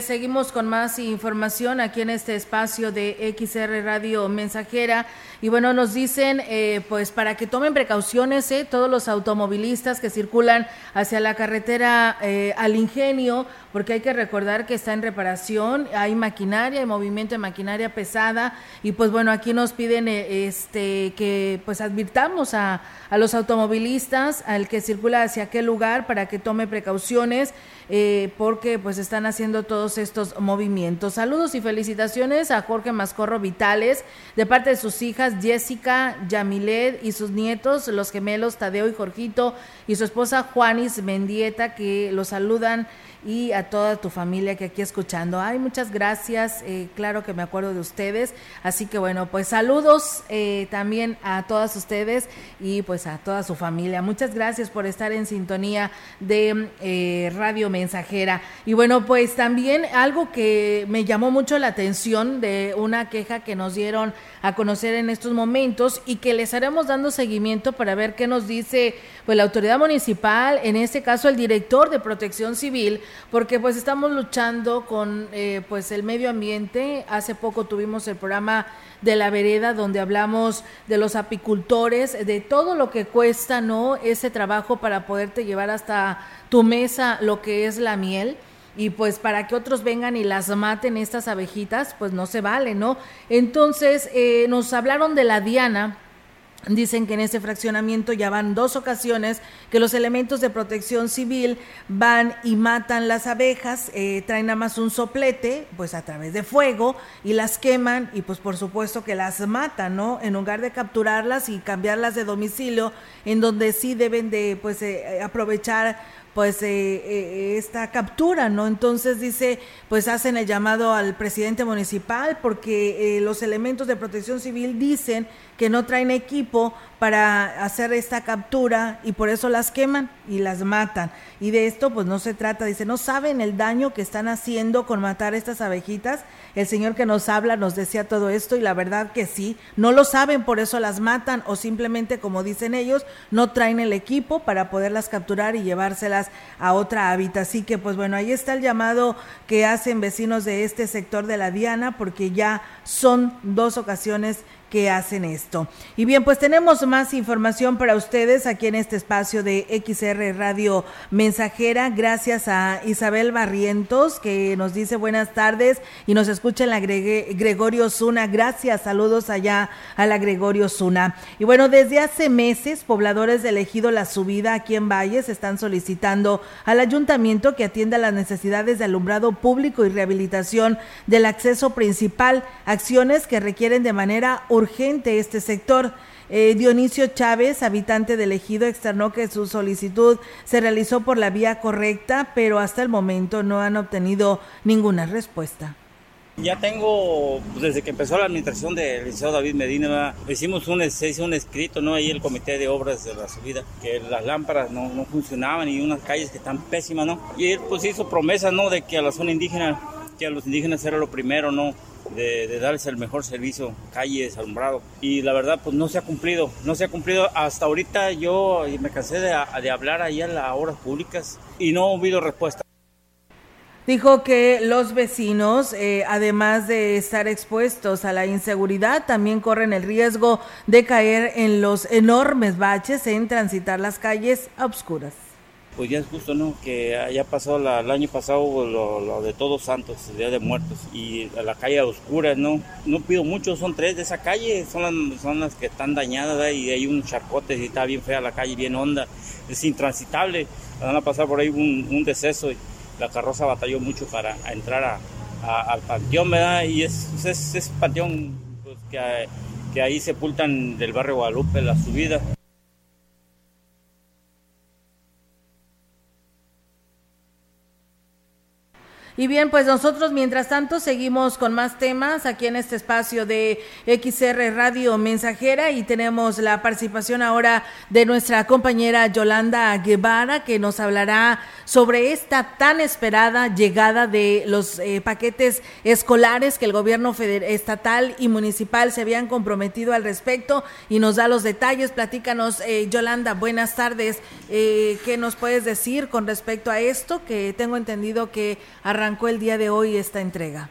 Seguimos 0.00 0.52
con 0.52 0.66
más 0.66 0.98
información 0.98 1.80
aquí 1.80 2.00
en 2.00 2.10
este 2.10 2.36
espacio 2.36 2.92
de 2.92 3.34
XR 3.36 3.84
Radio 3.84 4.28
Mensajera. 4.28 5.06
Y 5.42 5.48
bueno, 5.48 5.72
nos 5.72 5.92
dicen, 5.92 6.40
eh, 6.46 6.82
pues 6.88 7.10
para 7.10 7.36
que 7.36 7.46
tomen 7.46 7.74
precauciones, 7.74 8.50
eh, 8.50 8.64
todos 8.64 8.88
los 8.90 9.08
automovilistas 9.08 10.00
que 10.00 10.10
circulan 10.10 10.66
hacia 10.94 11.20
la 11.20 11.34
carretera 11.34 12.16
eh, 12.22 12.54
al 12.56 12.76
ingenio, 12.76 13.46
porque 13.72 13.94
hay 13.94 14.00
que 14.00 14.12
recordar 14.12 14.66
que 14.66 14.74
está 14.74 14.92
en 14.92 15.02
reparación, 15.02 15.88
hay 15.94 16.14
maquinaria, 16.14 16.80
hay 16.80 16.86
movimiento 16.86 17.34
de 17.34 17.38
maquinaria 17.38 17.94
pesada. 17.94 18.54
Y 18.82 18.92
pues 18.92 19.10
bueno, 19.10 19.30
aquí 19.30 19.52
nos 19.52 19.72
piden 19.72 20.08
este 20.08 21.12
que 21.16 21.60
pues 21.64 21.80
advirtamos 21.80 22.54
a, 22.54 22.80
a 23.10 23.18
los 23.18 23.34
automovilistas, 23.34 24.42
al 24.46 24.68
que 24.68 24.80
circula 24.80 25.22
hacia 25.22 25.44
aquel 25.44 25.66
lugar, 25.66 26.06
para 26.06 26.26
que 26.26 26.38
tome 26.38 26.66
precauciones. 26.66 27.52
Eh, 27.90 28.34
porque 28.36 28.78
pues 28.78 28.98
están 28.98 29.24
haciendo 29.24 29.62
todos 29.62 29.96
estos 29.96 30.38
movimientos. 30.38 31.14
Saludos 31.14 31.54
y 31.54 31.62
felicitaciones 31.62 32.50
a 32.50 32.60
Jorge 32.60 32.92
Mascorro 32.92 33.40
Vitales 33.40 34.04
de 34.36 34.44
parte 34.44 34.68
de 34.68 34.76
sus 34.76 35.00
hijas 35.00 35.36
Jessica, 35.40 36.18
Yamilet 36.28 37.02
y 37.02 37.12
sus 37.12 37.30
nietos, 37.30 37.88
los 37.88 38.10
gemelos 38.10 38.58
Tadeo 38.58 38.88
y 38.88 38.92
Jorgito 38.92 39.54
y 39.86 39.96
su 39.96 40.04
esposa 40.04 40.42
Juanis 40.42 41.02
Mendieta 41.02 41.74
que 41.74 42.10
los 42.12 42.28
saludan 42.28 42.86
y 43.24 43.52
a 43.52 43.70
toda 43.70 43.96
tu 43.96 44.10
familia 44.10 44.56
que 44.56 44.66
aquí 44.66 44.82
escuchando. 44.82 45.40
Ay, 45.40 45.58
muchas 45.58 45.90
gracias, 45.90 46.62
eh, 46.64 46.88
claro 46.94 47.24
que 47.24 47.32
me 47.32 47.42
acuerdo 47.42 47.74
de 47.74 47.80
ustedes. 47.80 48.34
Así 48.62 48.86
que 48.86 48.98
bueno, 48.98 49.26
pues 49.26 49.48
saludos 49.48 50.22
eh, 50.28 50.68
también 50.70 51.18
a 51.22 51.46
todas 51.46 51.74
ustedes 51.76 52.28
y 52.60 52.82
pues 52.82 53.06
a 53.06 53.18
toda 53.18 53.42
su 53.42 53.54
familia. 53.54 54.02
Muchas 54.02 54.34
gracias 54.34 54.70
por 54.70 54.86
estar 54.86 55.12
en 55.12 55.26
sintonía 55.26 55.90
de 56.20 56.68
eh, 56.80 57.32
Radio 57.34 57.70
Mensajera. 57.70 58.42
Y 58.66 58.74
bueno, 58.74 59.04
pues 59.04 59.34
también 59.34 59.84
algo 59.92 60.30
que 60.30 60.86
me 60.88 61.04
llamó 61.04 61.30
mucho 61.30 61.58
la 61.58 61.68
atención 61.68 62.40
de 62.40 62.74
una 62.76 63.08
queja 63.10 63.40
que 63.40 63.56
nos 63.56 63.74
dieron 63.74 64.14
a 64.42 64.54
conocer 64.54 64.94
en 64.94 65.10
estos 65.10 65.32
momentos 65.32 66.02
y 66.06 66.16
que 66.16 66.34
les 66.34 66.54
haremos 66.54 66.86
dando 66.86 67.10
seguimiento 67.10 67.72
para 67.72 67.94
ver 67.94 68.14
qué 68.14 68.26
nos 68.26 68.46
dice 68.46 68.94
pues 69.26 69.36
la 69.36 69.42
autoridad 69.42 69.78
municipal, 69.78 70.60
en 70.62 70.76
este 70.76 71.02
caso 71.02 71.28
el 71.28 71.36
director 71.36 71.90
de 71.90 72.00
Protección 72.00 72.56
Civil, 72.56 73.00
porque 73.30 73.60
pues 73.60 73.76
estamos 73.76 74.10
luchando 74.10 74.86
con 74.86 75.28
eh, 75.32 75.62
pues 75.68 75.92
el 75.92 76.02
medio 76.02 76.30
ambiente. 76.30 77.04
Hace 77.08 77.34
poco 77.34 77.64
tuvimos 77.64 78.08
el 78.08 78.16
programa 78.16 78.66
de 79.02 79.16
la 79.16 79.30
vereda 79.30 79.74
donde 79.74 80.00
hablamos 80.00 80.64
de 80.86 80.98
los 80.98 81.16
apicultores, 81.16 82.26
de 82.26 82.40
todo 82.40 82.74
lo 82.74 82.90
que 82.90 83.04
cuesta, 83.04 83.60
¿no? 83.60 83.96
Ese 83.96 84.30
trabajo 84.30 84.76
para 84.76 85.06
poderte 85.06 85.44
llevar 85.44 85.70
hasta 85.70 86.26
tu 86.48 86.62
mesa 86.62 87.18
lo 87.20 87.42
que 87.42 87.66
es 87.66 87.78
la 87.78 87.96
miel 87.96 88.36
y 88.76 88.90
pues 88.90 89.18
para 89.18 89.48
que 89.48 89.56
otros 89.56 89.82
vengan 89.82 90.16
y 90.16 90.22
las 90.24 90.48
maten 90.48 90.96
estas 90.96 91.26
abejitas, 91.26 91.96
pues 91.98 92.12
no 92.12 92.26
se 92.26 92.40
vale, 92.40 92.74
¿no? 92.74 92.96
Entonces 93.28 94.08
eh, 94.14 94.46
nos 94.48 94.72
hablaron 94.72 95.16
de 95.16 95.24
la 95.24 95.40
Diana, 95.40 95.98
Dicen 96.66 97.06
que 97.06 97.14
en 97.14 97.20
ese 97.20 97.40
fraccionamiento 97.40 98.12
ya 98.12 98.30
van 98.30 98.56
dos 98.56 98.74
ocasiones 98.74 99.40
que 99.70 99.78
los 99.78 99.94
elementos 99.94 100.40
de 100.40 100.50
protección 100.50 101.08
civil 101.08 101.56
van 101.86 102.34
y 102.42 102.56
matan 102.56 103.06
las 103.06 103.28
abejas, 103.28 103.92
eh, 103.94 104.22
traen 104.26 104.46
nada 104.46 104.56
más 104.56 104.76
un 104.76 104.90
soplete, 104.90 105.68
pues 105.76 105.94
a 105.94 106.02
través 106.02 106.32
de 106.32 106.42
fuego, 106.42 106.96
y 107.22 107.32
las 107.32 107.58
queman 107.58 108.10
y 108.12 108.22
pues 108.22 108.38
por 108.40 108.56
supuesto 108.56 109.04
que 109.04 109.14
las 109.14 109.40
matan, 109.46 109.94
¿no? 109.94 110.18
En 110.20 110.32
lugar 110.32 110.60
de 110.60 110.72
capturarlas 110.72 111.48
y 111.48 111.58
cambiarlas 111.58 112.16
de 112.16 112.24
domicilio, 112.24 112.92
en 113.24 113.40
donde 113.40 113.72
sí 113.72 113.94
deben 113.94 114.28
de 114.28 114.58
pues 114.60 114.82
eh, 114.82 115.20
aprovechar 115.22 116.00
pues 116.38 116.62
eh, 116.62 117.56
esta 117.58 117.90
captura, 117.90 118.48
¿no? 118.48 118.68
Entonces 118.68 119.18
dice, 119.18 119.58
pues 119.88 120.06
hacen 120.06 120.36
el 120.36 120.46
llamado 120.46 120.94
al 120.94 121.16
presidente 121.16 121.64
municipal 121.64 122.38
porque 122.40 123.18
los 123.20 123.42
elementos 123.42 123.88
de 123.88 123.96
protección 123.96 124.38
civil 124.38 124.78
dicen 124.78 125.26
que 125.56 125.68
no 125.68 125.84
traen 125.84 126.12
equipo 126.12 126.74
para 126.98 127.64
hacer 127.64 127.92
esta 127.92 128.22
captura 128.22 129.00
y 129.04 129.12
por 129.12 129.28
eso 129.28 129.48
las 129.48 129.70
queman 129.70 130.10
y 130.28 130.38
las 130.38 130.62
matan. 130.62 131.10
Y 131.40 131.52
de 131.52 131.66
esto 131.66 131.90
pues 131.90 132.06
no 132.06 132.18
se 132.18 132.34
trata, 132.34 132.64
dice, 132.64 132.84
no 132.84 132.96
saben 132.96 133.40
el 133.40 133.56
daño 133.56 133.94
que 133.94 134.02
están 134.02 134.26
haciendo 134.26 134.86
con 134.86 135.00
matar 135.00 135.34
estas 135.34 135.60
abejitas. 135.60 136.20
El 136.56 136.66
señor 136.66 136.96
que 136.96 137.06
nos 137.06 137.28
habla 137.28 137.56
nos 137.56 137.76
decía 137.76 138.08
todo 138.08 138.30
esto 138.30 138.56
y 138.56 138.60
la 138.60 138.74
verdad 138.74 139.12
que 139.12 139.26
sí, 139.26 139.56
no 139.76 139.92
lo 139.92 140.04
saben, 140.04 140.44
por 140.44 140.58
eso 140.58 140.80
las 140.80 140.98
matan 140.98 141.44
o 141.46 141.54
simplemente 141.54 142.18
como 142.18 142.42
dicen 142.42 142.74
ellos, 142.74 143.06
no 143.30 143.52
traen 143.52 143.78
el 143.78 143.92
equipo 143.92 144.40
para 144.40 144.70
poderlas 144.70 145.08
capturar 145.08 145.54
y 145.54 145.62
llevárselas 145.62 146.28
a 146.58 146.72
otra 146.72 147.12
hábitat. 147.12 147.42
Así 147.42 147.62
que 147.62 147.78
pues 147.78 147.96
bueno, 147.96 148.16
ahí 148.16 148.32
está 148.32 148.54
el 148.54 148.60
llamado 148.60 149.14
que 149.46 149.64
hacen 149.64 150.00
vecinos 150.00 150.44
de 150.44 150.64
este 150.64 150.88
sector 150.88 151.26
de 151.26 151.36
la 151.36 151.52
Diana 151.52 151.96
porque 151.96 152.32
ya 152.32 152.62
son 152.82 153.32
dos 153.42 153.78
ocasiones 153.78 154.40
que 154.70 154.90
hacen 154.90 155.24
esto. 155.24 155.68
Y 155.96 156.04
bien, 156.04 156.24
pues 156.24 156.38
tenemos 156.38 156.86
más 156.86 157.14
información 157.14 157.78
para 157.78 157.96
ustedes 157.96 158.46
aquí 158.46 158.66
en 158.66 158.74
este 158.74 158.96
espacio 158.96 159.42
de 159.42 159.82
XR 159.86 160.36
Radio 160.36 160.84
Mensajera. 161.10 161.90
Gracias 161.90 162.48
a 162.48 162.80
Isabel 162.84 163.32
Barrientos 163.32 164.20
que 164.20 164.56
nos 164.56 164.74
dice 164.74 164.96
buenas 164.96 165.34
tardes 165.34 165.80
y 166.06 166.14
nos 166.14 166.28
escucha 166.28 166.64
en 166.64 166.70
la 166.70 166.80
Gregorio 166.80 167.90
Zuna. 167.90 168.26
Gracias, 168.26 168.82
saludos 168.82 169.30
allá 169.30 169.70
a 169.96 170.06
la 170.06 170.18
Gregorio 170.18 170.68
Zuna. 170.68 171.16
Y 171.38 171.44
bueno, 171.44 171.68
desde 171.68 172.00
hace 172.00 172.28
meses, 172.28 172.84
pobladores 172.84 173.42
de 173.42 173.58
Ejido 173.58 173.90
La 173.90 174.04
Subida 174.04 174.54
aquí 174.54 174.76
en 174.76 174.88
Valles 174.88 175.28
están 175.28 175.58
solicitando 175.58 176.40
al 176.64 176.80
ayuntamiento 176.80 177.56
que 177.56 177.64
atienda 177.64 177.98
las 177.98 178.12
necesidades 178.12 178.78
de 178.78 178.84
alumbrado 178.84 179.32
público 179.32 179.84
y 179.84 179.88
rehabilitación 179.88 180.78
del 181.06 181.26
acceso 181.26 181.70
principal, 181.70 182.44
acciones 182.66 183.26
que 183.26 183.40
requieren 183.40 183.82
de 183.82 183.92
manera 183.92 184.44
urgente 184.48 184.57
este 185.18 185.40
sector. 185.40 185.92
Eh, 186.30 186.54
Dionisio 186.56 187.06
Chávez, 187.06 187.62
habitante 187.62 188.16
del 188.16 188.32
ejido, 188.32 188.66
externó 188.66 189.12
que 189.12 189.28
su 189.28 189.46
solicitud 189.46 190.18
se 190.44 190.60
realizó 190.60 191.00
por 191.00 191.16
la 191.16 191.30
vía 191.30 191.60
correcta, 191.60 192.32
pero 192.34 192.58
hasta 192.58 192.82
el 192.82 192.88
momento 192.88 193.42
no 193.42 193.60
han 193.60 193.76
obtenido 193.76 194.40
ninguna 194.64 195.06
respuesta. 195.06 195.76
Ya 196.40 196.56
tengo, 196.60 197.40
pues, 197.52 197.62
desde 197.62 197.82
que 197.82 197.90
empezó 197.90 198.16
la 198.16 198.26
administración 198.26 198.74
del 198.74 199.04
licenciado 199.04 199.32
David 199.32 199.54
Medina, 199.54 200.14
hicimos 200.28 200.68
un 200.68 200.82
escrito, 200.82 201.80
¿no? 201.80 201.94
Ahí 201.94 202.10
el 202.10 202.20
comité 202.20 202.58
de 202.58 202.68
obras 202.68 203.04
de 203.04 203.14
la 203.14 203.26
subida, 203.26 203.64
que 203.82 203.98
las 203.98 204.24
lámparas 204.24 204.70
no, 204.70 204.88
no 204.88 205.04
funcionaban 205.04 205.68
y 205.68 205.80
unas 205.80 206.00
calles 206.00 206.30
que 206.30 206.38
están 206.38 206.58
pésimas, 206.58 207.06
¿no? 207.06 207.20
Y 207.36 207.52
él 207.52 207.60
pues 207.68 207.84
hizo 207.84 208.08
promesa, 208.08 208.52
¿no? 208.52 208.70
De 208.70 208.82
que 208.82 208.98
a 208.98 209.02
la 209.02 209.10
zona 209.10 209.32
indígena, 209.32 209.80
que 210.18 210.26
a 210.26 210.30
los 210.30 210.46
indígenas 210.46 210.84
era 210.84 210.98
lo 210.98 211.10
primero, 211.10 211.52
¿no? 211.52 211.74
de, 212.14 212.58
darles 212.58 212.86
el 212.86 212.96
mejor 212.96 213.24
servicio, 213.24 213.74
calles, 213.92 214.38
alumbrado. 214.38 214.82
Y 215.00 215.22
la 215.22 215.32
verdad, 215.32 215.60
pues 215.62 215.74
no 215.76 215.88
se 215.88 215.98
ha 215.98 216.02
cumplido, 216.02 216.50
no 216.64 216.74
se 216.74 216.84
ha 216.84 216.88
cumplido. 216.88 217.28
Hasta 217.34 217.66
ahorita 217.66 218.12
yo 218.12 218.64
me 218.80 218.90
cansé 218.90 219.20
de, 219.20 219.32
hablar 219.70 220.02
ahí 220.02 220.22
en 220.22 220.34
las 220.34 220.50
obras 220.52 220.76
públicas 220.76 221.38
y 221.58 221.72
no 221.72 221.90
ha 221.90 221.96
habido 221.96 222.20
respuesta. 222.20 222.62
Dijo 223.86 224.22
que 224.22 224.60
los 224.62 224.92
vecinos, 224.92 225.72
eh, 225.72 226.04
además 226.06 226.68
de 226.68 226.98
estar 226.98 227.26
expuestos 227.26 228.04
a 228.04 228.12
la 228.12 228.26
inseguridad, 228.26 229.06
también 229.06 229.40
corren 229.40 229.72
el 229.72 229.82
riesgo 229.82 230.40
de 230.66 230.84
caer 230.84 231.32
en 231.36 231.62
los 231.62 231.90
enormes 231.90 232.58
baches 232.58 233.06
en 233.06 233.28
transitar 233.28 233.80
las 233.80 233.98
calles 233.98 234.50
a 234.58 234.66
obscuras. 234.66 235.27
Pues 235.76 235.90
ya 235.90 236.00
es 236.00 236.06
justo, 236.06 236.34
¿no? 236.34 236.54
Que 236.64 237.10
ya 237.12 237.24
pasó 237.24 237.56
el 237.56 237.90
año 237.90 238.08
pasado 238.08 238.66
lo, 238.66 239.22
de 239.22 239.32
Todos 239.32 239.62
Santos, 239.62 239.96
el 240.10 240.16
Día 240.16 240.30
de 240.30 240.38
Muertos, 240.40 240.78
y 240.92 241.28
la 241.44 241.54
calle 241.54 241.80
oscura, 241.82 242.34
¿no? 242.34 242.60
No 242.84 243.00
pido 243.00 243.24
mucho, 243.24 243.56
son 243.56 243.76
tres 243.76 243.96
de 243.96 244.02
esa 244.02 244.18
calle, 244.18 244.66
son 244.70 244.82
las, 244.82 245.20
son 245.20 245.40
las 245.40 245.54
que 245.54 245.66
están 245.66 245.94
dañadas, 245.94 246.52
y 246.52 246.70
hay 246.70 246.86
un 246.86 247.04
charcote 247.04 247.56
y 247.56 247.66
está 247.66 247.84
bien 247.84 248.02
fea 248.02 248.20
la 248.20 248.32
calle, 248.32 248.56
bien 248.56 248.74
honda, 248.74 249.06
es 249.48 249.62
intransitable. 249.64 250.46
Van 250.80 250.96
a 250.96 251.00
pasar 251.00 251.26
por 251.26 251.40
ahí 251.40 251.48
un, 251.48 251.86
un 251.90 252.04
deceso 252.04 252.50
y 252.50 252.56
la 252.98 253.08
carroza 253.08 253.46
batalló 253.46 253.80
mucho 253.80 254.06
para 254.06 254.36
entrar 254.50 254.98
al 255.42 255.80
panteón, 255.80 256.30
¿verdad? 256.30 256.64
Y 256.64 256.82
es, 256.82 257.08
es, 257.24 257.54
es 257.54 257.68
panteón 257.80 258.36
pues, 258.64 258.78
que, 258.90 259.28
que 259.72 259.82
ahí 259.82 260.00
sepultan 260.00 260.78
del 260.78 260.92
barrio 260.92 261.16
Guadalupe 261.16 261.62
la 261.62 261.76
subida. 261.76 262.20
Y 269.18 269.26
bien, 269.26 269.50
pues 269.50 269.66
nosotros 269.66 270.12
mientras 270.12 270.48
tanto 270.48 270.78
seguimos 270.78 271.38
con 271.38 271.52
más 271.52 271.76
temas 271.76 272.24
aquí 272.24 272.46
en 272.46 272.54
este 272.54 272.76
espacio 272.76 273.26
de 273.26 273.58
XR 273.84 274.54
Radio 274.54 274.96
Mensajera 274.96 275.72
y 275.72 275.82
tenemos 275.82 276.38
la 276.38 276.62
participación 276.62 277.20
ahora 277.20 277.64
de 277.90 278.06
nuestra 278.06 278.46
compañera 278.46 279.08
Yolanda 279.08 279.76
Guevara 279.78 280.44
que 280.44 280.60
nos 280.60 280.78
hablará 280.78 281.40
sobre 281.64 282.12
esta 282.12 282.56
tan 282.58 282.80
esperada 282.80 283.52
llegada 283.52 284.06
de 284.06 284.44
los 284.46 284.78
eh, 284.78 285.00
paquetes 285.00 285.62
escolares 285.82 286.56
que 286.56 286.66
el 286.66 286.72
gobierno 286.72 287.12
federal, 287.12 287.50
estatal 287.50 288.14
y 288.20 288.28
municipal 288.28 288.92
se 288.92 289.00
habían 289.00 289.26
comprometido 289.26 289.94
al 289.94 290.04
respecto 290.04 290.62
y 290.88 291.00
nos 291.00 291.16
da 291.16 291.26
los 291.26 291.42
detalles. 291.42 291.90
Platícanos, 291.90 292.60
eh, 292.60 292.86
Yolanda, 292.88 293.34
buenas 293.34 293.74
tardes. 293.74 294.20
Eh, 294.48 294.96
¿Qué 295.04 295.16
nos 295.16 295.34
puedes 295.34 295.64
decir 295.64 296.08
con 296.08 296.28
respecto 296.28 296.70
a 296.70 296.78
esto? 296.78 297.20
Que 297.26 297.52
tengo 297.58 297.76
entendido 297.76 298.30
que 298.30 298.58
arrancó 298.84 299.07
arrancó 299.08 299.28
el 299.28 299.38
día 299.38 299.56
de 299.56 299.70
hoy 299.70 299.96
esta 299.96 300.20
entrega? 300.20 300.68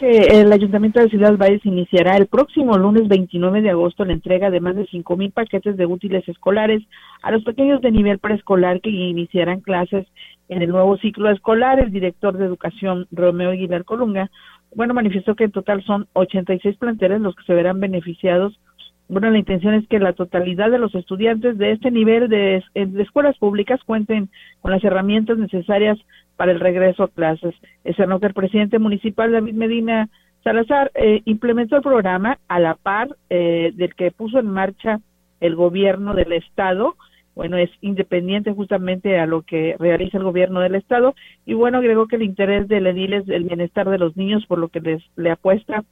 el 0.00 0.52
Ayuntamiento 0.52 1.00
de 1.00 1.08
Ciudad 1.08 1.36
Valles 1.38 1.64
iniciará 1.64 2.16
el 2.18 2.26
próximo 2.26 2.76
lunes 2.76 3.08
29 3.08 3.62
de 3.62 3.70
agosto 3.70 4.04
la 4.04 4.12
entrega 4.12 4.50
de 4.50 4.60
más 4.60 4.76
de 4.76 4.86
cinco 4.86 5.16
mil 5.16 5.30
paquetes 5.30 5.78
de 5.78 5.86
útiles 5.86 6.28
escolares 6.28 6.82
a 7.22 7.30
los 7.30 7.42
pequeños 7.42 7.80
de 7.80 7.90
nivel 7.90 8.18
preescolar 8.18 8.82
que 8.82 8.90
iniciarán 8.90 9.60
clases 9.60 10.06
en 10.48 10.60
el 10.60 10.68
nuevo 10.68 10.98
ciclo 10.98 11.30
escolar. 11.30 11.80
El 11.80 11.90
director 11.90 12.36
de 12.36 12.44
Educación, 12.44 13.06
Romeo 13.12 13.50
Aguilar 13.50 13.84
Colunga, 13.84 14.30
bueno, 14.74 14.92
manifestó 14.92 15.36
que 15.36 15.44
en 15.44 15.52
total 15.52 15.82
son 15.84 16.06
86 16.12 16.76
planteles 16.76 17.22
los 17.22 17.34
que 17.34 17.44
se 17.44 17.54
verán 17.54 17.80
beneficiados 17.80 18.58
bueno, 19.08 19.30
la 19.30 19.38
intención 19.38 19.74
es 19.74 19.86
que 19.86 19.98
la 19.98 20.14
totalidad 20.14 20.70
de 20.70 20.78
los 20.78 20.94
estudiantes 20.94 21.58
de 21.58 21.72
este 21.72 21.90
nivel 21.90 22.28
de, 22.28 22.62
escuelas 22.74 23.36
públicas 23.38 23.80
cuenten 23.84 24.30
con 24.62 24.70
las 24.70 24.82
herramientas 24.82 25.36
necesarias 25.36 25.98
para 26.36 26.52
el 26.52 26.60
regreso 26.60 27.04
a 27.04 27.08
clases. 27.08 27.54
Es 27.84 27.96
que 27.96 28.02
el 28.02 28.34
presidente 28.34 28.78
municipal 28.78 29.30
David 29.30 29.54
Medina 29.54 30.08
Salazar 30.42 30.90
eh, 30.94 31.20
implementó 31.26 31.76
el 31.76 31.82
programa 31.82 32.38
a 32.48 32.60
la 32.60 32.74
par 32.74 33.08
eh, 33.28 33.72
del 33.74 33.94
que 33.94 34.10
puso 34.10 34.38
en 34.38 34.46
marcha 34.46 35.00
el 35.40 35.54
gobierno 35.54 36.14
del 36.14 36.32
estado. 36.32 36.96
Bueno, 37.34 37.56
es 37.58 37.70
independiente 37.80 38.52
justamente 38.52 39.18
a 39.18 39.26
lo 39.26 39.42
que 39.42 39.76
realiza 39.78 40.18
el 40.18 40.24
gobierno 40.24 40.60
del 40.60 40.76
estado. 40.76 41.14
Y 41.44 41.52
bueno, 41.52 41.78
agregó 41.78 42.06
que 42.06 42.16
el 42.16 42.22
interés 42.22 42.68
del 42.68 42.86
edil 42.86 43.12
es 43.12 43.28
el 43.28 43.44
bienestar 43.44 43.88
de 43.88 43.98
los 43.98 44.16
niños, 44.16 44.46
por 44.46 44.58
lo 44.58 44.68
que 44.68 44.80
les 44.80 45.02
le 45.16 45.30
apuesta 45.30 45.84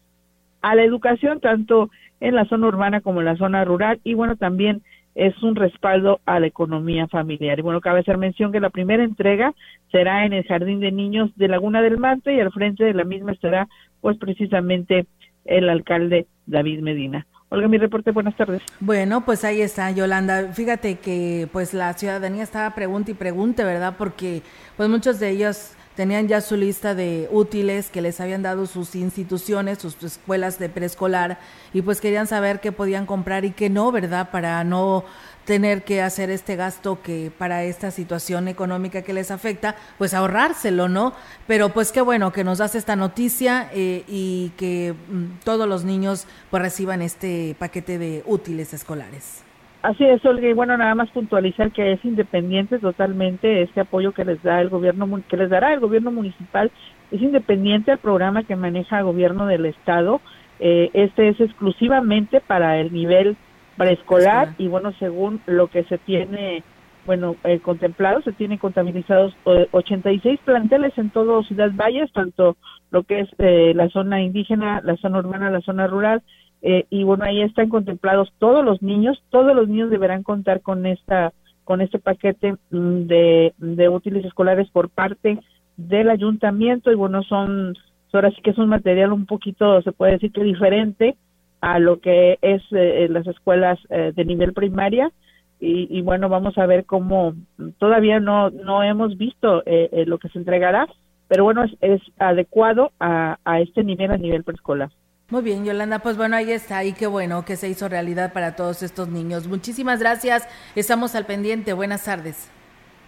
a 0.62 0.74
la 0.74 0.84
educación, 0.84 1.40
tanto 1.40 1.90
en 2.20 2.34
la 2.34 2.44
zona 2.46 2.68
urbana 2.68 3.00
como 3.00 3.20
en 3.20 3.26
la 3.26 3.36
zona 3.36 3.64
rural 3.64 4.00
y 4.04 4.14
bueno, 4.14 4.36
también 4.36 4.82
es 5.14 5.40
un 5.42 5.56
respaldo 5.56 6.20
a 6.24 6.40
la 6.40 6.46
economía 6.46 7.06
familiar. 7.08 7.58
Y 7.58 7.62
bueno, 7.62 7.80
cabe 7.80 8.00
hacer 8.00 8.16
mención 8.16 8.52
que 8.52 8.60
la 8.60 8.70
primera 8.70 9.04
entrega 9.04 9.52
será 9.90 10.24
en 10.24 10.32
el 10.32 10.44
Jardín 10.44 10.80
de 10.80 10.90
Niños 10.90 11.30
de 11.36 11.48
Laguna 11.48 11.82
del 11.82 11.98
Mante 11.98 12.34
y 12.34 12.40
al 12.40 12.52
frente 12.52 12.84
de 12.84 12.94
la 12.94 13.04
misma 13.04 13.32
estará 13.32 13.68
pues 14.00 14.16
precisamente 14.18 15.06
el 15.44 15.68
alcalde 15.68 16.26
David 16.46 16.80
Medina. 16.80 17.26
Olga, 17.50 17.68
mi 17.68 17.76
reporte, 17.76 18.12
buenas 18.12 18.34
tardes. 18.34 18.62
Bueno, 18.80 19.26
pues 19.26 19.44
ahí 19.44 19.60
está, 19.60 19.90
Yolanda. 19.90 20.52
Fíjate 20.54 20.98
que 20.98 21.48
pues 21.52 21.74
la 21.74 21.92
ciudadanía 21.92 22.42
estaba 22.42 22.74
pregunta 22.74 23.10
y 23.10 23.14
pregunte, 23.14 23.62
¿verdad? 23.62 23.96
Porque 23.98 24.40
pues 24.78 24.88
muchos 24.88 25.20
de 25.20 25.28
ellos 25.28 25.76
tenían 25.96 26.28
ya 26.28 26.40
su 26.40 26.56
lista 26.56 26.94
de 26.94 27.28
útiles 27.30 27.90
que 27.90 28.02
les 28.02 28.20
habían 28.20 28.42
dado 28.42 28.66
sus 28.66 28.94
instituciones, 28.94 29.78
sus 29.78 30.02
escuelas 30.02 30.58
de 30.58 30.68
preescolar, 30.68 31.38
y 31.72 31.82
pues 31.82 32.00
querían 32.00 32.26
saber 32.26 32.60
qué 32.60 32.72
podían 32.72 33.06
comprar 33.06 33.44
y 33.44 33.52
qué 33.52 33.70
no, 33.70 33.92
¿verdad? 33.92 34.30
Para 34.30 34.62
no 34.64 35.04
tener 35.44 35.82
que 35.84 36.02
hacer 36.02 36.30
este 36.30 36.56
gasto 36.56 37.02
que 37.02 37.32
para 37.36 37.64
esta 37.64 37.90
situación 37.90 38.48
económica 38.48 39.02
que 39.02 39.12
les 39.12 39.30
afecta, 39.30 39.76
pues 39.98 40.14
ahorrárselo, 40.14 40.88
¿no? 40.88 41.14
Pero 41.46 41.70
pues 41.70 41.92
qué 41.92 42.00
bueno 42.00 42.32
que 42.32 42.44
nos 42.44 42.58
das 42.58 42.74
esta 42.74 42.96
noticia 42.96 43.68
eh, 43.72 44.04
y 44.06 44.52
que 44.56 44.94
mm, 45.08 45.40
todos 45.44 45.68
los 45.68 45.84
niños 45.84 46.26
pues 46.50 46.62
reciban 46.62 47.02
este 47.02 47.56
paquete 47.58 47.98
de 47.98 48.22
útiles 48.26 48.72
escolares. 48.72 49.42
Así 49.82 50.04
es, 50.04 50.24
Olga, 50.24 50.48
y 50.48 50.52
bueno, 50.52 50.76
nada 50.76 50.94
más 50.94 51.10
puntualizar 51.10 51.72
que 51.72 51.92
es 51.92 52.04
independiente 52.04 52.78
totalmente 52.78 53.62
este 53.62 53.80
apoyo 53.80 54.12
que 54.12 54.24
les 54.24 54.40
da 54.40 54.60
el 54.60 54.68
gobierno, 54.68 55.08
que 55.28 55.36
les 55.36 55.50
dará 55.50 55.74
el 55.74 55.80
gobierno 55.80 56.12
municipal, 56.12 56.70
es 57.10 57.20
independiente 57.20 57.90
al 57.90 57.98
programa 57.98 58.44
que 58.44 58.54
maneja 58.54 58.98
el 58.98 59.04
gobierno 59.04 59.46
del 59.46 59.66
estado, 59.66 60.20
eh, 60.60 60.90
este 60.94 61.28
es 61.30 61.40
exclusivamente 61.40 62.40
para 62.40 62.78
el 62.78 62.92
nivel 62.92 63.36
preescolar 63.76 64.54
y 64.56 64.68
bueno, 64.68 64.92
según 65.00 65.40
lo 65.46 65.66
que 65.66 65.82
se 65.84 65.98
tiene, 65.98 66.62
bueno, 67.04 67.34
eh, 67.42 67.58
contemplado, 67.58 68.22
se 68.22 68.30
tienen 68.32 68.58
contabilizados 68.58 69.34
86 69.72 70.38
eh, 70.38 70.42
planteles 70.44 70.96
en 70.96 71.10
todo 71.10 71.42
Ciudad 71.42 71.72
Valles, 71.74 72.12
tanto 72.12 72.56
lo 72.92 73.02
que 73.02 73.20
es 73.20 73.28
eh, 73.38 73.72
la 73.74 73.88
zona 73.88 74.22
indígena, 74.22 74.80
la 74.84 74.96
zona 74.96 75.18
urbana, 75.18 75.50
la 75.50 75.60
zona 75.62 75.88
rural, 75.88 76.22
eh, 76.64 76.86
y 76.90 77.02
bueno 77.02 77.24
ahí 77.24 77.42
están 77.42 77.68
contemplados 77.68 78.32
todos 78.38 78.64
los 78.64 78.80
niños 78.82 79.20
todos 79.30 79.54
los 79.54 79.68
niños 79.68 79.90
deberán 79.90 80.22
contar 80.22 80.60
con 80.60 80.86
esta 80.86 81.32
con 81.64 81.80
este 81.80 81.98
paquete 81.98 82.54
mm, 82.70 83.06
de, 83.06 83.52
de 83.58 83.88
útiles 83.88 84.24
escolares 84.24 84.70
por 84.70 84.88
parte 84.88 85.38
del 85.76 86.10
ayuntamiento. 86.10 86.92
Y 86.92 86.94
bueno 86.94 87.22
son 87.24 87.74
ahora 88.12 88.30
sí 88.30 88.42
que 88.42 88.50
es 88.50 88.58
un 88.58 88.68
material 88.68 89.12
un 89.12 89.26
poquito 89.26 89.80
se 89.82 89.90
puede 89.90 90.12
decir 90.12 90.32
que 90.32 90.44
diferente 90.44 91.16
a 91.60 91.78
lo 91.78 92.00
que 92.00 92.38
es 92.42 92.62
eh, 92.72 93.08
las 93.10 93.26
escuelas 93.26 93.78
eh, 93.88 94.12
de 94.14 94.24
nivel 94.24 94.52
primaria. 94.52 95.10
Y, 95.64 96.02
bueno 96.02 96.28
vamos 96.28 96.58
a 96.58 96.66
ver 96.66 96.84
cómo 96.86 97.34
todavía 97.78 98.18
no 98.18 98.50
no 98.50 98.82
hemos 98.82 99.16
visto 99.16 99.62
lo 100.06 100.18
que 100.18 100.28
se 100.30 100.38
entregará 100.40 100.88
pero 101.28 101.44
bueno 101.44 101.62
es, 101.62 101.70
es 101.80 102.02
adecuado 102.18 102.90
a, 102.98 103.38
a 103.44 103.60
este 103.60 103.84
nivel 103.84 104.10
a 104.10 104.16
nivel 104.16 104.42
preescolar 104.42 104.90
muy 105.32 105.40
bien, 105.40 105.64
Yolanda, 105.64 106.00
pues 106.00 106.18
bueno, 106.18 106.36
ahí 106.36 106.52
está, 106.52 106.84
y 106.84 106.92
qué 106.92 107.06
bueno 107.06 107.46
que 107.46 107.56
se 107.56 107.66
hizo 107.66 107.88
realidad 107.88 108.34
para 108.34 108.54
todos 108.54 108.82
estos 108.82 109.08
niños. 109.08 109.48
Muchísimas 109.48 109.98
gracias, 109.98 110.46
estamos 110.76 111.14
al 111.14 111.24
pendiente, 111.24 111.72
buenas 111.72 112.04
tardes. 112.04 112.50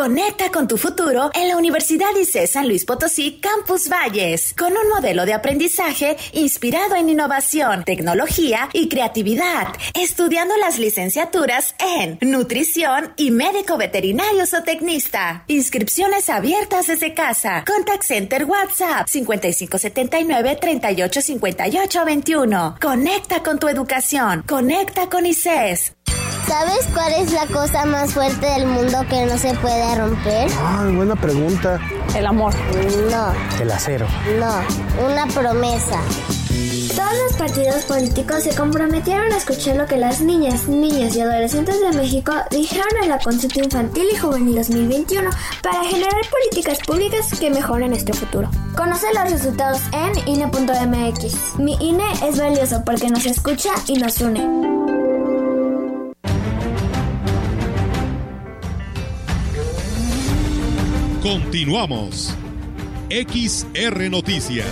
Conecta 0.00 0.50
con 0.50 0.66
tu 0.66 0.78
futuro 0.78 1.30
en 1.34 1.48
la 1.48 1.58
Universidad 1.58 2.16
ICE 2.18 2.46
San 2.46 2.66
Luis 2.66 2.86
Potosí 2.86 3.38
Campus 3.38 3.90
Valles, 3.90 4.54
con 4.54 4.72
un 4.72 4.88
modelo 4.88 5.26
de 5.26 5.34
aprendizaje 5.34 6.16
inspirado 6.32 6.96
en 6.96 7.10
innovación, 7.10 7.84
tecnología 7.84 8.70
y 8.72 8.88
creatividad, 8.88 9.68
estudiando 9.92 10.56
las 10.56 10.78
licenciaturas 10.78 11.74
en 11.78 12.18
nutrición 12.22 13.12
y 13.18 13.30
médico 13.30 13.76
veterinario 13.76 14.44
o 14.44 14.62
tecnista. 14.62 15.44
Inscripciones 15.48 16.30
abiertas 16.30 16.86
desde 16.86 17.12
casa. 17.12 17.62
Contact 17.66 18.04
Center 18.04 18.46
WhatsApp 18.46 19.06
5579 19.06 20.56
385821. 20.62 22.78
Conecta 22.80 23.42
con 23.42 23.58
tu 23.58 23.68
educación. 23.68 24.44
Conecta 24.48 25.10
con 25.10 25.26
ICES. 25.26 25.92
¿Sabes 26.50 26.84
cuál 26.92 27.12
es 27.12 27.32
la 27.32 27.46
cosa 27.46 27.84
más 27.84 28.12
fuerte 28.12 28.44
del 28.44 28.66
mundo 28.66 28.98
que 29.08 29.24
no 29.24 29.38
se 29.38 29.54
puede 29.54 29.82
romper? 29.94 30.50
Ah, 30.58 30.88
buena 30.94 31.16
pregunta. 31.16 31.78
El 32.16 32.26
amor. 32.26 32.54
No. 33.10 33.32
El 33.60 33.70
acero. 33.70 34.06
No, 34.38 35.06
una 35.06 35.26
promesa. 35.26 36.00
Todos 36.94 37.12
los 37.24 37.36
partidos 37.36 37.84
políticos 37.84 38.42
se 38.42 38.54
comprometieron 38.54 39.32
a 39.32 39.36
escuchar 39.36 39.76
lo 39.76 39.86
que 39.86 39.96
las 39.96 40.20
niñas, 40.20 40.66
niños 40.66 41.14
y 41.14 41.20
adolescentes 41.20 41.80
de 41.80 41.96
México 41.96 42.32
dijeron 42.50 42.88
en 43.02 43.08
la 43.08 43.18
consulta 43.18 43.60
infantil 43.60 44.06
y 44.12 44.16
juvenil 44.16 44.56
2021 44.56 45.30
para 45.62 45.84
generar 45.84 46.20
políticas 46.30 46.78
públicas 46.80 47.30
que 47.38 47.50
mejoren 47.50 47.90
nuestro 47.90 48.14
futuro. 48.14 48.50
Conoce 48.76 49.06
los 49.14 49.30
resultados 49.30 49.80
en 49.92 50.28
INE.mx. 50.28 51.58
Mi 51.58 51.74
INE 51.80 52.04
es 52.26 52.38
valioso 52.38 52.82
porque 52.84 53.08
nos 53.08 53.24
escucha 53.24 53.70
y 53.86 53.94
nos 53.94 54.20
une. 54.20 54.40
Continuamos. 61.22 62.34
XR 63.10 64.10
Noticias. 64.10 64.66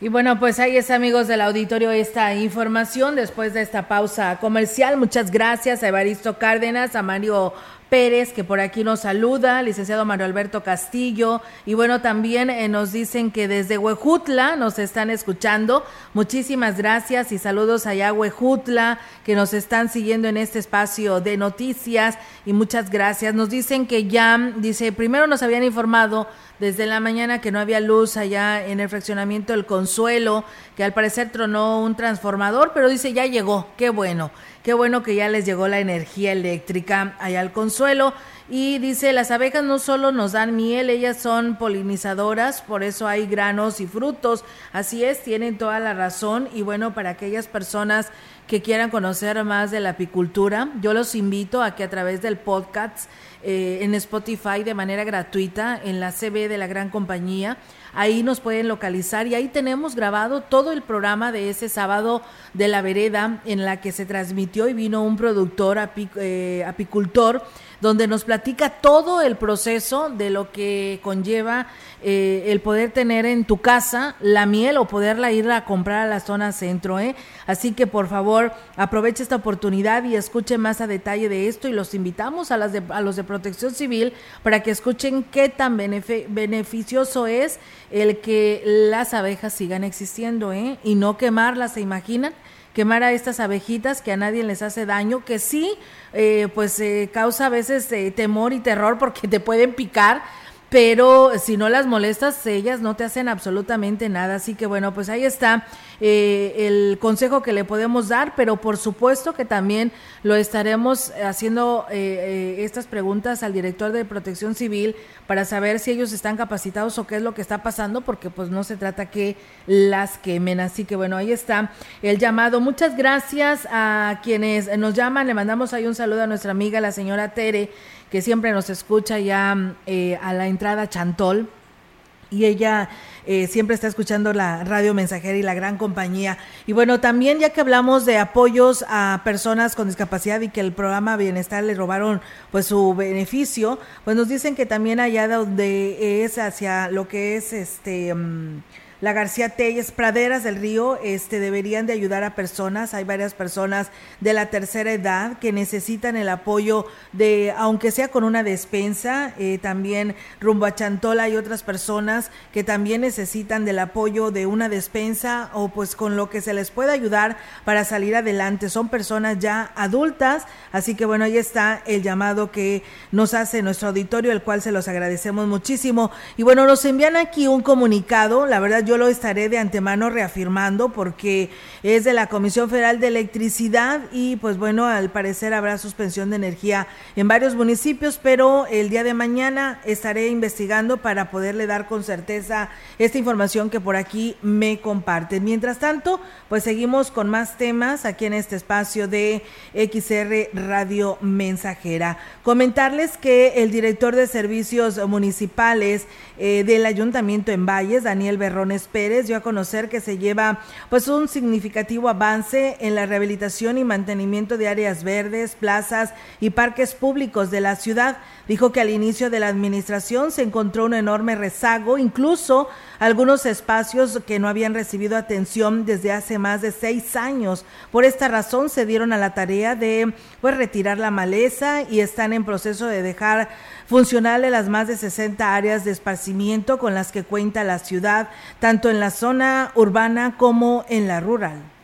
Y 0.00 0.08
bueno, 0.08 0.40
pues 0.40 0.58
ahí 0.58 0.76
es 0.76 0.90
amigos 0.90 1.28
del 1.28 1.40
auditorio 1.40 1.92
esta 1.92 2.34
información 2.34 3.14
después 3.14 3.54
de 3.54 3.62
esta 3.62 3.86
pausa 3.86 4.38
comercial. 4.40 4.96
Muchas 4.96 5.30
gracias 5.30 5.84
a 5.84 5.88
Evaristo 5.88 6.38
Cárdenas, 6.38 6.96
a 6.96 7.02
Mario 7.02 7.52
Pérez, 7.88 8.32
que 8.32 8.44
por 8.44 8.60
aquí 8.60 8.84
nos 8.84 9.00
saluda, 9.00 9.62
licenciado 9.62 10.04
Mario 10.04 10.26
Alberto 10.26 10.62
Castillo, 10.62 11.40
y 11.66 11.74
bueno, 11.74 12.00
también 12.00 12.50
eh, 12.50 12.68
nos 12.68 12.92
dicen 12.92 13.30
que 13.30 13.48
desde 13.48 13.78
Huejutla 13.78 14.56
nos 14.56 14.78
están 14.78 15.10
escuchando. 15.10 15.84
Muchísimas 16.14 16.76
gracias 16.76 17.32
y 17.32 17.38
saludos 17.38 17.86
allá 17.86 18.08
a 18.08 18.12
Huejutla, 18.12 18.98
que 19.24 19.34
nos 19.34 19.54
están 19.54 19.88
siguiendo 19.88 20.28
en 20.28 20.36
este 20.36 20.58
espacio 20.58 21.20
de 21.20 21.36
noticias, 21.36 22.18
y 22.44 22.52
muchas 22.52 22.90
gracias. 22.90 23.34
Nos 23.34 23.50
dicen 23.50 23.86
que 23.86 24.06
ya, 24.06 24.38
dice, 24.56 24.92
primero 24.92 25.26
nos 25.26 25.42
habían 25.42 25.64
informado 25.64 26.28
desde 26.58 26.86
la 26.86 27.00
mañana 27.00 27.40
que 27.40 27.52
no 27.52 27.60
había 27.60 27.80
luz 27.80 28.16
allá 28.16 28.64
en 28.66 28.80
el 28.80 28.88
fraccionamiento 28.88 29.52
del 29.52 29.66
Consuelo, 29.66 30.44
que 30.76 30.84
al 30.84 30.92
parecer 30.92 31.30
tronó 31.30 31.82
un 31.82 31.94
transformador, 31.94 32.72
pero 32.74 32.88
dice 32.88 33.12
ya 33.12 33.26
llegó, 33.26 33.68
qué 33.76 33.90
bueno, 33.90 34.30
qué 34.68 34.74
bueno 34.74 35.02
que 35.02 35.14
ya 35.14 35.30
les 35.30 35.46
llegó 35.46 35.66
la 35.66 35.80
energía 35.80 36.30
eléctrica 36.32 37.16
allá 37.20 37.40
al 37.40 37.52
Consuelo. 37.52 38.12
Y 38.50 38.76
dice, 38.76 39.14
las 39.14 39.30
abejas 39.30 39.64
no 39.64 39.78
solo 39.78 40.12
nos 40.12 40.32
dan 40.32 40.56
miel, 40.56 40.90
ellas 40.90 41.16
son 41.16 41.56
polinizadoras, 41.56 42.60
por 42.60 42.82
eso 42.82 43.08
hay 43.08 43.26
granos 43.26 43.80
y 43.80 43.86
frutos. 43.86 44.44
Así 44.74 45.04
es, 45.04 45.22
tienen 45.22 45.56
toda 45.56 45.80
la 45.80 45.94
razón. 45.94 46.50
Y 46.52 46.60
bueno, 46.60 46.92
para 46.92 47.08
aquellas 47.08 47.46
personas 47.46 48.12
que 48.46 48.60
quieran 48.60 48.90
conocer 48.90 49.42
más 49.42 49.70
de 49.70 49.80
la 49.80 49.90
apicultura, 49.90 50.68
yo 50.82 50.92
los 50.92 51.14
invito 51.14 51.62
a 51.62 51.74
que 51.74 51.84
a 51.84 51.88
través 51.88 52.20
del 52.20 52.36
podcast 52.36 53.08
eh, 53.42 53.78
en 53.80 53.94
Spotify 53.94 54.64
de 54.64 54.74
manera 54.74 55.04
gratuita 55.04 55.80
en 55.82 55.98
la 55.98 56.12
CB 56.12 56.48
de 56.50 56.58
la 56.58 56.66
gran 56.66 56.90
compañía. 56.90 57.56
Ahí 58.00 58.22
nos 58.22 58.38
pueden 58.38 58.68
localizar 58.68 59.26
y 59.26 59.34
ahí 59.34 59.48
tenemos 59.48 59.96
grabado 59.96 60.40
todo 60.40 60.70
el 60.70 60.82
programa 60.82 61.32
de 61.32 61.50
ese 61.50 61.68
sábado 61.68 62.22
de 62.54 62.68
la 62.68 62.80
vereda 62.80 63.42
en 63.44 63.64
la 63.64 63.80
que 63.80 63.90
se 63.90 64.06
transmitió 64.06 64.68
y 64.68 64.72
vino 64.72 65.02
un 65.02 65.16
productor 65.16 65.80
eh, 66.14 66.64
apicultor 66.64 67.42
donde 67.80 68.06
nos 68.06 68.24
platica 68.24 68.70
todo 68.70 69.20
el 69.20 69.36
proceso 69.36 70.10
de 70.10 70.30
lo 70.30 70.50
que 70.52 71.00
conlleva 71.02 71.68
eh, 72.02 72.44
el 72.48 72.60
poder 72.60 72.92
tener 72.92 73.26
en 73.26 73.44
tu 73.44 73.58
casa 73.58 74.14
la 74.20 74.46
miel 74.46 74.76
o 74.76 74.86
poderla 74.86 75.32
ir 75.32 75.50
a 75.50 75.64
comprar 75.64 76.06
a 76.06 76.10
la 76.10 76.20
zona 76.20 76.52
centro. 76.52 76.98
¿eh? 76.98 77.14
Así 77.46 77.72
que 77.72 77.86
por 77.86 78.08
favor 78.08 78.52
aproveche 78.76 79.22
esta 79.22 79.36
oportunidad 79.36 80.04
y 80.04 80.16
escuche 80.16 80.58
más 80.58 80.80
a 80.80 80.86
detalle 80.86 81.28
de 81.28 81.48
esto 81.48 81.68
y 81.68 81.72
los 81.72 81.94
invitamos 81.94 82.50
a, 82.50 82.56
las 82.56 82.72
a 82.88 83.00
los 83.00 83.16
de 83.16 83.24
protección 83.24 83.74
civil 83.74 84.12
para 84.42 84.62
que 84.62 84.70
escuchen 84.70 85.24
qué 85.24 85.48
tan 85.48 85.76
beneficioso 85.76 87.26
es 87.26 87.58
el 87.90 88.18
que 88.18 88.62
las 88.64 89.14
abejas 89.14 89.52
sigan 89.52 89.84
existiendo 89.84 90.52
¿eh? 90.52 90.78
y 90.84 90.94
no 90.94 91.16
quemarlas, 91.16 91.72
¿se 91.74 91.80
imaginan? 91.80 92.32
Quemar 92.78 93.02
a 93.02 93.10
estas 93.10 93.40
abejitas 93.40 94.02
que 94.02 94.12
a 94.12 94.16
nadie 94.16 94.44
les 94.44 94.62
hace 94.62 94.86
daño, 94.86 95.24
que 95.24 95.40
sí, 95.40 95.76
eh, 96.12 96.46
pues 96.54 96.78
eh, 96.78 97.10
causa 97.12 97.46
a 97.46 97.48
veces 97.48 97.90
eh, 97.90 98.12
temor 98.12 98.52
y 98.52 98.60
terror 98.60 98.98
porque 98.98 99.26
te 99.26 99.40
pueden 99.40 99.74
picar, 99.74 100.22
pero 100.70 101.32
si 101.38 101.56
no 101.56 101.70
las 101.70 101.86
molestas, 101.86 102.44
ellas 102.46 102.80
no 102.80 102.94
te 102.94 103.04
hacen 103.04 103.28
absolutamente 103.28 104.08
nada. 104.10 104.34
Así 104.34 104.54
que 104.54 104.66
bueno, 104.66 104.92
pues 104.92 105.08
ahí 105.08 105.24
está 105.24 105.66
eh, 106.00 106.66
el 106.68 106.98
consejo 106.98 107.42
que 107.42 107.54
le 107.54 107.64
podemos 107.64 108.08
dar, 108.08 108.34
pero 108.36 108.56
por 108.56 108.76
supuesto 108.76 109.32
que 109.32 109.46
también 109.46 109.92
lo 110.22 110.34
estaremos 110.34 111.10
haciendo 111.24 111.86
eh, 111.90 112.56
eh, 112.58 112.64
estas 112.64 112.86
preguntas 112.86 113.42
al 113.42 113.54
director 113.54 113.92
de 113.92 114.04
Protección 114.04 114.54
Civil 114.54 114.94
para 115.26 115.46
saber 115.46 115.78
si 115.78 115.92
ellos 115.92 116.12
están 116.12 116.36
capacitados 116.36 116.98
o 116.98 117.06
qué 117.06 117.16
es 117.16 117.22
lo 117.22 117.32
que 117.32 117.40
está 117.40 117.62
pasando, 117.62 118.02
porque 118.02 118.28
pues 118.28 118.50
no 118.50 118.62
se 118.62 118.76
trata 118.76 119.10
que 119.10 119.36
las 119.66 120.18
quemen. 120.18 120.60
Así 120.60 120.84
que 120.84 120.96
bueno, 120.96 121.16
ahí 121.16 121.32
está 121.32 121.72
el 122.02 122.18
llamado. 122.18 122.60
Muchas 122.60 122.94
gracias 122.94 123.66
a 123.70 124.20
quienes 124.22 124.76
nos 124.76 124.92
llaman. 124.92 125.26
Le 125.26 125.32
mandamos 125.32 125.72
ahí 125.72 125.86
un 125.86 125.94
saludo 125.94 126.24
a 126.24 126.26
nuestra 126.26 126.50
amiga, 126.50 126.78
la 126.82 126.92
señora 126.92 127.32
Tere 127.32 127.70
que 128.10 128.22
siempre 128.22 128.52
nos 128.52 128.70
escucha 128.70 129.18
ya 129.18 129.74
eh, 129.86 130.18
a 130.22 130.32
la 130.32 130.46
entrada 130.46 130.88
Chantol. 130.88 131.48
Y 132.30 132.44
ella 132.44 132.90
eh, 133.26 133.46
siempre 133.46 133.74
está 133.74 133.86
escuchando 133.86 134.34
la 134.34 134.62
radio 134.62 134.92
mensajera 134.92 135.38
y 135.38 135.42
la 135.42 135.54
gran 135.54 135.78
compañía. 135.78 136.36
Y 136.66 136.74
bueno, 136.74 137.00
también 137.00 137.38
ya 137.38 137.50
que 137.50 137.62
hablamos 137.62 138.04
de 138.04 138.18
apoyos 138.18 138.84
a 138.86 139.22
personas 139.24 139.74
con 139.74 139.86
discapacidad 139.86 140.40
y 140.42 140.50
que 140.50 140.60
el 140.60 140.72
programa 140.72 141.16
Bienestar 141.16 141.64
le 141.64 141.74
robaron 141.74 142.20
pues 142.50 142.66
su 142.66 142.94
beneficio, 142.94 143.78
pues 144.04 144.14
nos 144.14 144.28
dicen 144.28 144.54
que 144.54 144.66
también 144.66 145.00
allá 145.00 145.26
donde 145.26 146.22
es 146.22 146.36
hacia 146.36 146.90
lo 146.90 147.08
que 147.08 147.36
es 147.36 147.52
este... 147.54 148.14
Mm, 148.14 148.62
la 149.00 149.12
García 149.12 149.50
Telles, 149.50 149.92
praderas 149.92 150.42
del 150.42 150.56
río, 150.56 150.98
este, 151.02 151.38
deberían 151.40 151.86
de 151.86 151.92
ayudar 151.92 152.24
a 152.24 152.34
personas. 152.34 152.94
Hay 152.94 153.04
varias 153.04 153.34
personas 153.34 153.88
de 154.20 154.32
la 154.32 154.46
tercera 154.46 154.92
edad 154.92 155.38
que 155.38 155.52
necesitan 155.52 156.16
el 156.16 156.28
apoyo 156.28 156.86
de, 157.12 157.54
aunque 157.56 157.90
sea 157.90 158.08
con 158.08 158.24
una 158.24 158.42
despensa, 158.42 159.34
eh, 159.38 159.58
también 159.62 160.16
rumbo 160.40 160.66
a 160.66 160.74
Chantola 160.74 161.24
hay 161.24 161.36
otras 161.36 161.62
personas 161.62 162.30
que 162.52 162.64
también 162.64 163.02
necesitan 163.02 163.64
del 163.64 163.78
apoyo 163.78 164.30
de 164.30 164.46
una 164.46 164.68
despensa 164.68 165.50
o 165.52 165.68
pues 165.68 165.94
con 165.94 166.16
lo 166.16 166.30
que 166.30 166.40
se 166.40 166.54
les 166.54 166.70
pueda 166.70 166.92
ayudar 166.92 167.36
para 167.64 167.84
salir 167.84 168.16
adelante. 168.16 168.68
Son 168.68 168.88
personas 168.88 169.38
ya 169.38 169.72
adultas, 169.76 170.44
así 170.72 170.94
que 170.94 171.04
bueno, 171.04 171.24
ahí 171.24 171.36
está 171.36 171.82
el 171.86 172.02
llamado 172.02 172.50
que 172.50 172.82
nos 173.12 173.34
hace 173.34 173.62
nuestro 173.62 173.88
auditorio, 173.88 174.32
el 174.32 174.42
cual 174.42 174.62
se 174.62 174.72
los 174.72 174.88
agradecemos 174.88 175.46
muchísimo. 175.46 176.10
Y 176.36 176.42
bueno, 176.42 176.66
nos 176.66 176.84
envían 176.84 177.16
aquí 177.16 177.46
un 177.46 177.62
comunicado, 177.62 178.46
la 178.46 178.60
verdad 178.60 178.84
yo 178.88 178.96
lo 178.96 179.08
estaré 179.08 179.50
de 179.50 179.58
antemano 179.58 180.08
reafirmando 180.08 180.88
porque 180.88 181.50
es 181.82 182.04
de 182.04 182.14
la 182.14 182.28
Comisión 182.28 182.70
Federal 182.70 183.00
de 183.00 183.08
Electricidad 183.08 184.00
y 184.12 184.36
pues 184.36 184.56
bueno, 184.56 184.86
al 184.86 185.10
parecer 185.10 185.52
habrá 185.52 185.76
suspensión 185.76 186.30
de 186.30 186.36
energía 186.36 186.86
en 187.14 187.28
varios 187.28 187.54
municipios, 187.54 188.18
pero 188.20 188.66
el 188.66 188.88
día 188.88 189.04
de 189.04 189.12
mañana 189.12 189.82
estaré 189.84 190.28
investigando 190.28 190.96
para 190.96 191.30
poderle 191.30 191.66
dar 191.66 191.86
con 191.86 192.02
certeza 192.02 192.70
esta 192.98 193.18
información 193.18 193.68
que 193.68 193.78
por 193.78 193.94
aquí 193.94 194.36
me 194.40 194.80
comparten. 194.80 195.44
Mientras 195.44 195.78
tanto, 195.78 196.18
pues 196.48 196.64
seguimos 196.64 197.10
con 197.10 197.28
más 197.28 197.58
temas 197.58 198.06
aquí 198.06 198.24
en 198.24 198.32
este 198.32 198.56
espacio 198.56 199.06
de 199.06 199.42
XR 199.74 200.48
Radio 200.66 201.18
Mensajera. 201.20 202.16
Comentarles 202.42 203.18
que 203.18 203.62
el 203.62 203.70
director 203.70 204.16
de 204.16 204.26
servicios 204.26 204.96
municipales 205.06 206.06
eh, 206.38 206.64
del 206.64 206.86
Ayuntamiento 206.86 207.52
en 207.52 207.66
Valles, 207.66 208.04
Daniel 208.04 208.38
Berrones 208.38 208.86
Pérez, 208.86 209.26
dio 209.26 209.36
a 209.36 209.40
conocer 209.40 209.88
que 209.88 210.00
se 210.00 210.18
lleva 210.18 210.60
pues 210.88 211.08
un 211.08 211.28
significativo 211.28 212.08
avance 212.08 212.76
en 212.80 212.94
la 212.94 213.06
rehabilitación 213.06 213.76
y 213.76 213.84
mantenimiento 213.84 214.56
de 214.56 214.68
áreas 214.68 215.02
verdes, 215.02 215.56
plazas 215.56 216.14
y 216.40 216.50
parques 216.50 216.94
públicos 216.94 217.50
de 217.50 217.60
la 217.60 217.76
ciudad. 217.76 218.18
Dijo 218.46 218.72
que 218.72 218.80
al 218.80 218.90
inicio 218.90 219.30
de 219.30 219.40
la 219.40 219.48
administración 219.48 220.30
se 220.30 220.42
encontró 220.42 220.84
un 220.84 220.94
enorme 220.94 221.34
rezago, 221.34 221.98
incluso 221.98 222.68
algunos 222.98 223.46
espacios 223.46 224.20
que 224.26 224.38
no 224.38 224.48
habían 224.48 224.74
recibido 224.74 225.16
atención 225.16 225.84
desde 225.84 226.12
hace 226.12 226.38
más 226.38 226.62
de 226.62 226.72
seis 226.72 227.16
años. 227.16 227.64
Por 227.92 228.04
esta 228.04 228.28
razón 228.28 228.68
se 228.68 228.86
dieron 228.86 229.12
a 229.12 229.18
la 229.18 229.34
tarea 229.34 229.74
de 229.74 230.12
pues 230.40 230.56
retirar 230.56 230.98
la 230.98 231.10
maleza 231.10 231.82
y 231.82 232.00
están 232.00 232.32
en 232.32 232.44
proceso 232.44 232.86
de 232.86 233.02
dejar 233.02 233.48
funcionales 233.86 234.50
las 234.50 234.68
más 234.68 234.88
de 234.88 234.96
60 234.96 235.54
áreas 235.54 235.84
de 235.84 235.92
esparcimiento 235.92 236.78
con 236.78 236.94
las 236.94 237.12
que 237.12 237.24
cuenta 237.24 237.64
la 237.64 237.78
ciudad, 237.78 238.28
tanto 238.58 238.90
en 238.90 239.00
la 239.00 239.10
zona 239.10 239.72
urbana 239.74 240.36
como 240.36 240.84
en 240.88 241.08
la 241.08 241.20
rural. 241.20 241.77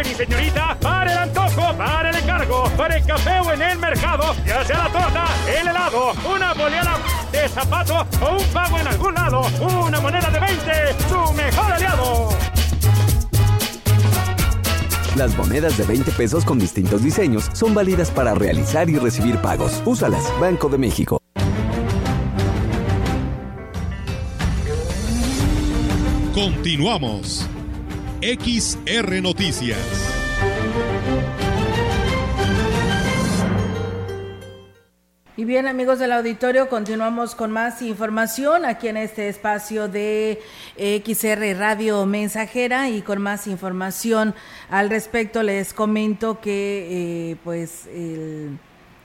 Joven 0.00 0.12
y 0.12 0.14
señorita, 0.14 0.78
para 0.80 1.12
el 1.12 1.18
antojo, 1.18 1.76
para 1.76 2.10
el 2.10 2.16
encargo, 2.16 2.64
para 2.76 2.96
el 2.96 3.04
café 3.04 3.40
o 3.40 3.52
en 3.52 3.62
el 3.62 3.78
mercado, 3.78 4.34
ya 4.46 4.64
sea 4.64 4.78
la 4.78 4.88
torta, 4.88 5.24
el 5.60 5.68
helado, 5.68 6.12
una 6.34 6.54
boleada 6.54 6.98
de 7.32 7.48
zapato 7.48 8.06
o 8.20 8.36
un 8.36 8.44
pago 8.52 8.78
en 8.78 8.86
algún 8.86 9.14
lado, 9.14 9.42
una 9.60 10.00
moneda 10.00 10.30
de 10.30 10.40
20, 10.40 10.72
su 11.08 11.32
mejor 11.34 11.72
aliado. 11.72 12.28
Las 15.16 15.36
monedas 15.36 15.76
de 15.76 15.84
20 15.84 16.12
pesos 16.12 16.44
con 16.44 16.58
distintos 16.58 17.02
diseños 17.02 17.50
son 17.52 17.74
válidas 17.74 18.10
para 18.10 18.34
realizar 18.34 18.88
y 18.88 18.96
recibir 18.96 19.36
pagos. 19.38 19.82
Úsalas, 19.84 20.32
Banco 20.40 20.68
de 20.68 20.78
México. 20.78 21.20
Continuamos. 26.32 27.48
XR 28.22 29.22
Noticias. 29.22 29.78
Y 35.38 35.44
bien 35.46 35.66
amigos 35.66 35.98
del 35.98 36.12
auditorio, 36.12 36.68
continuamos 36.68 37.34
con 37.34 37.50
más 37.50 37.80
información 37.80 38.66
aquí 38.66 38.88
en 38.88 38.98
este 38.98 39.30
espacio 39.30 39.88
de 39.88 40.42
XR 40.76 41.58
Radio 41.58 42.04
Mensajera 42.04 42.90
y 42.90 43.00
con 43.00 43.22
más 43.22 43.46
información 43.46 44.34
al 44.68 44.90
respecto 44.90 45.42
les 45.42 45.72
comento 45.72 46.42
que 46.42 47.30
eh, 47.30 47.36
pues 47.42 47.86
el 47.86 48.58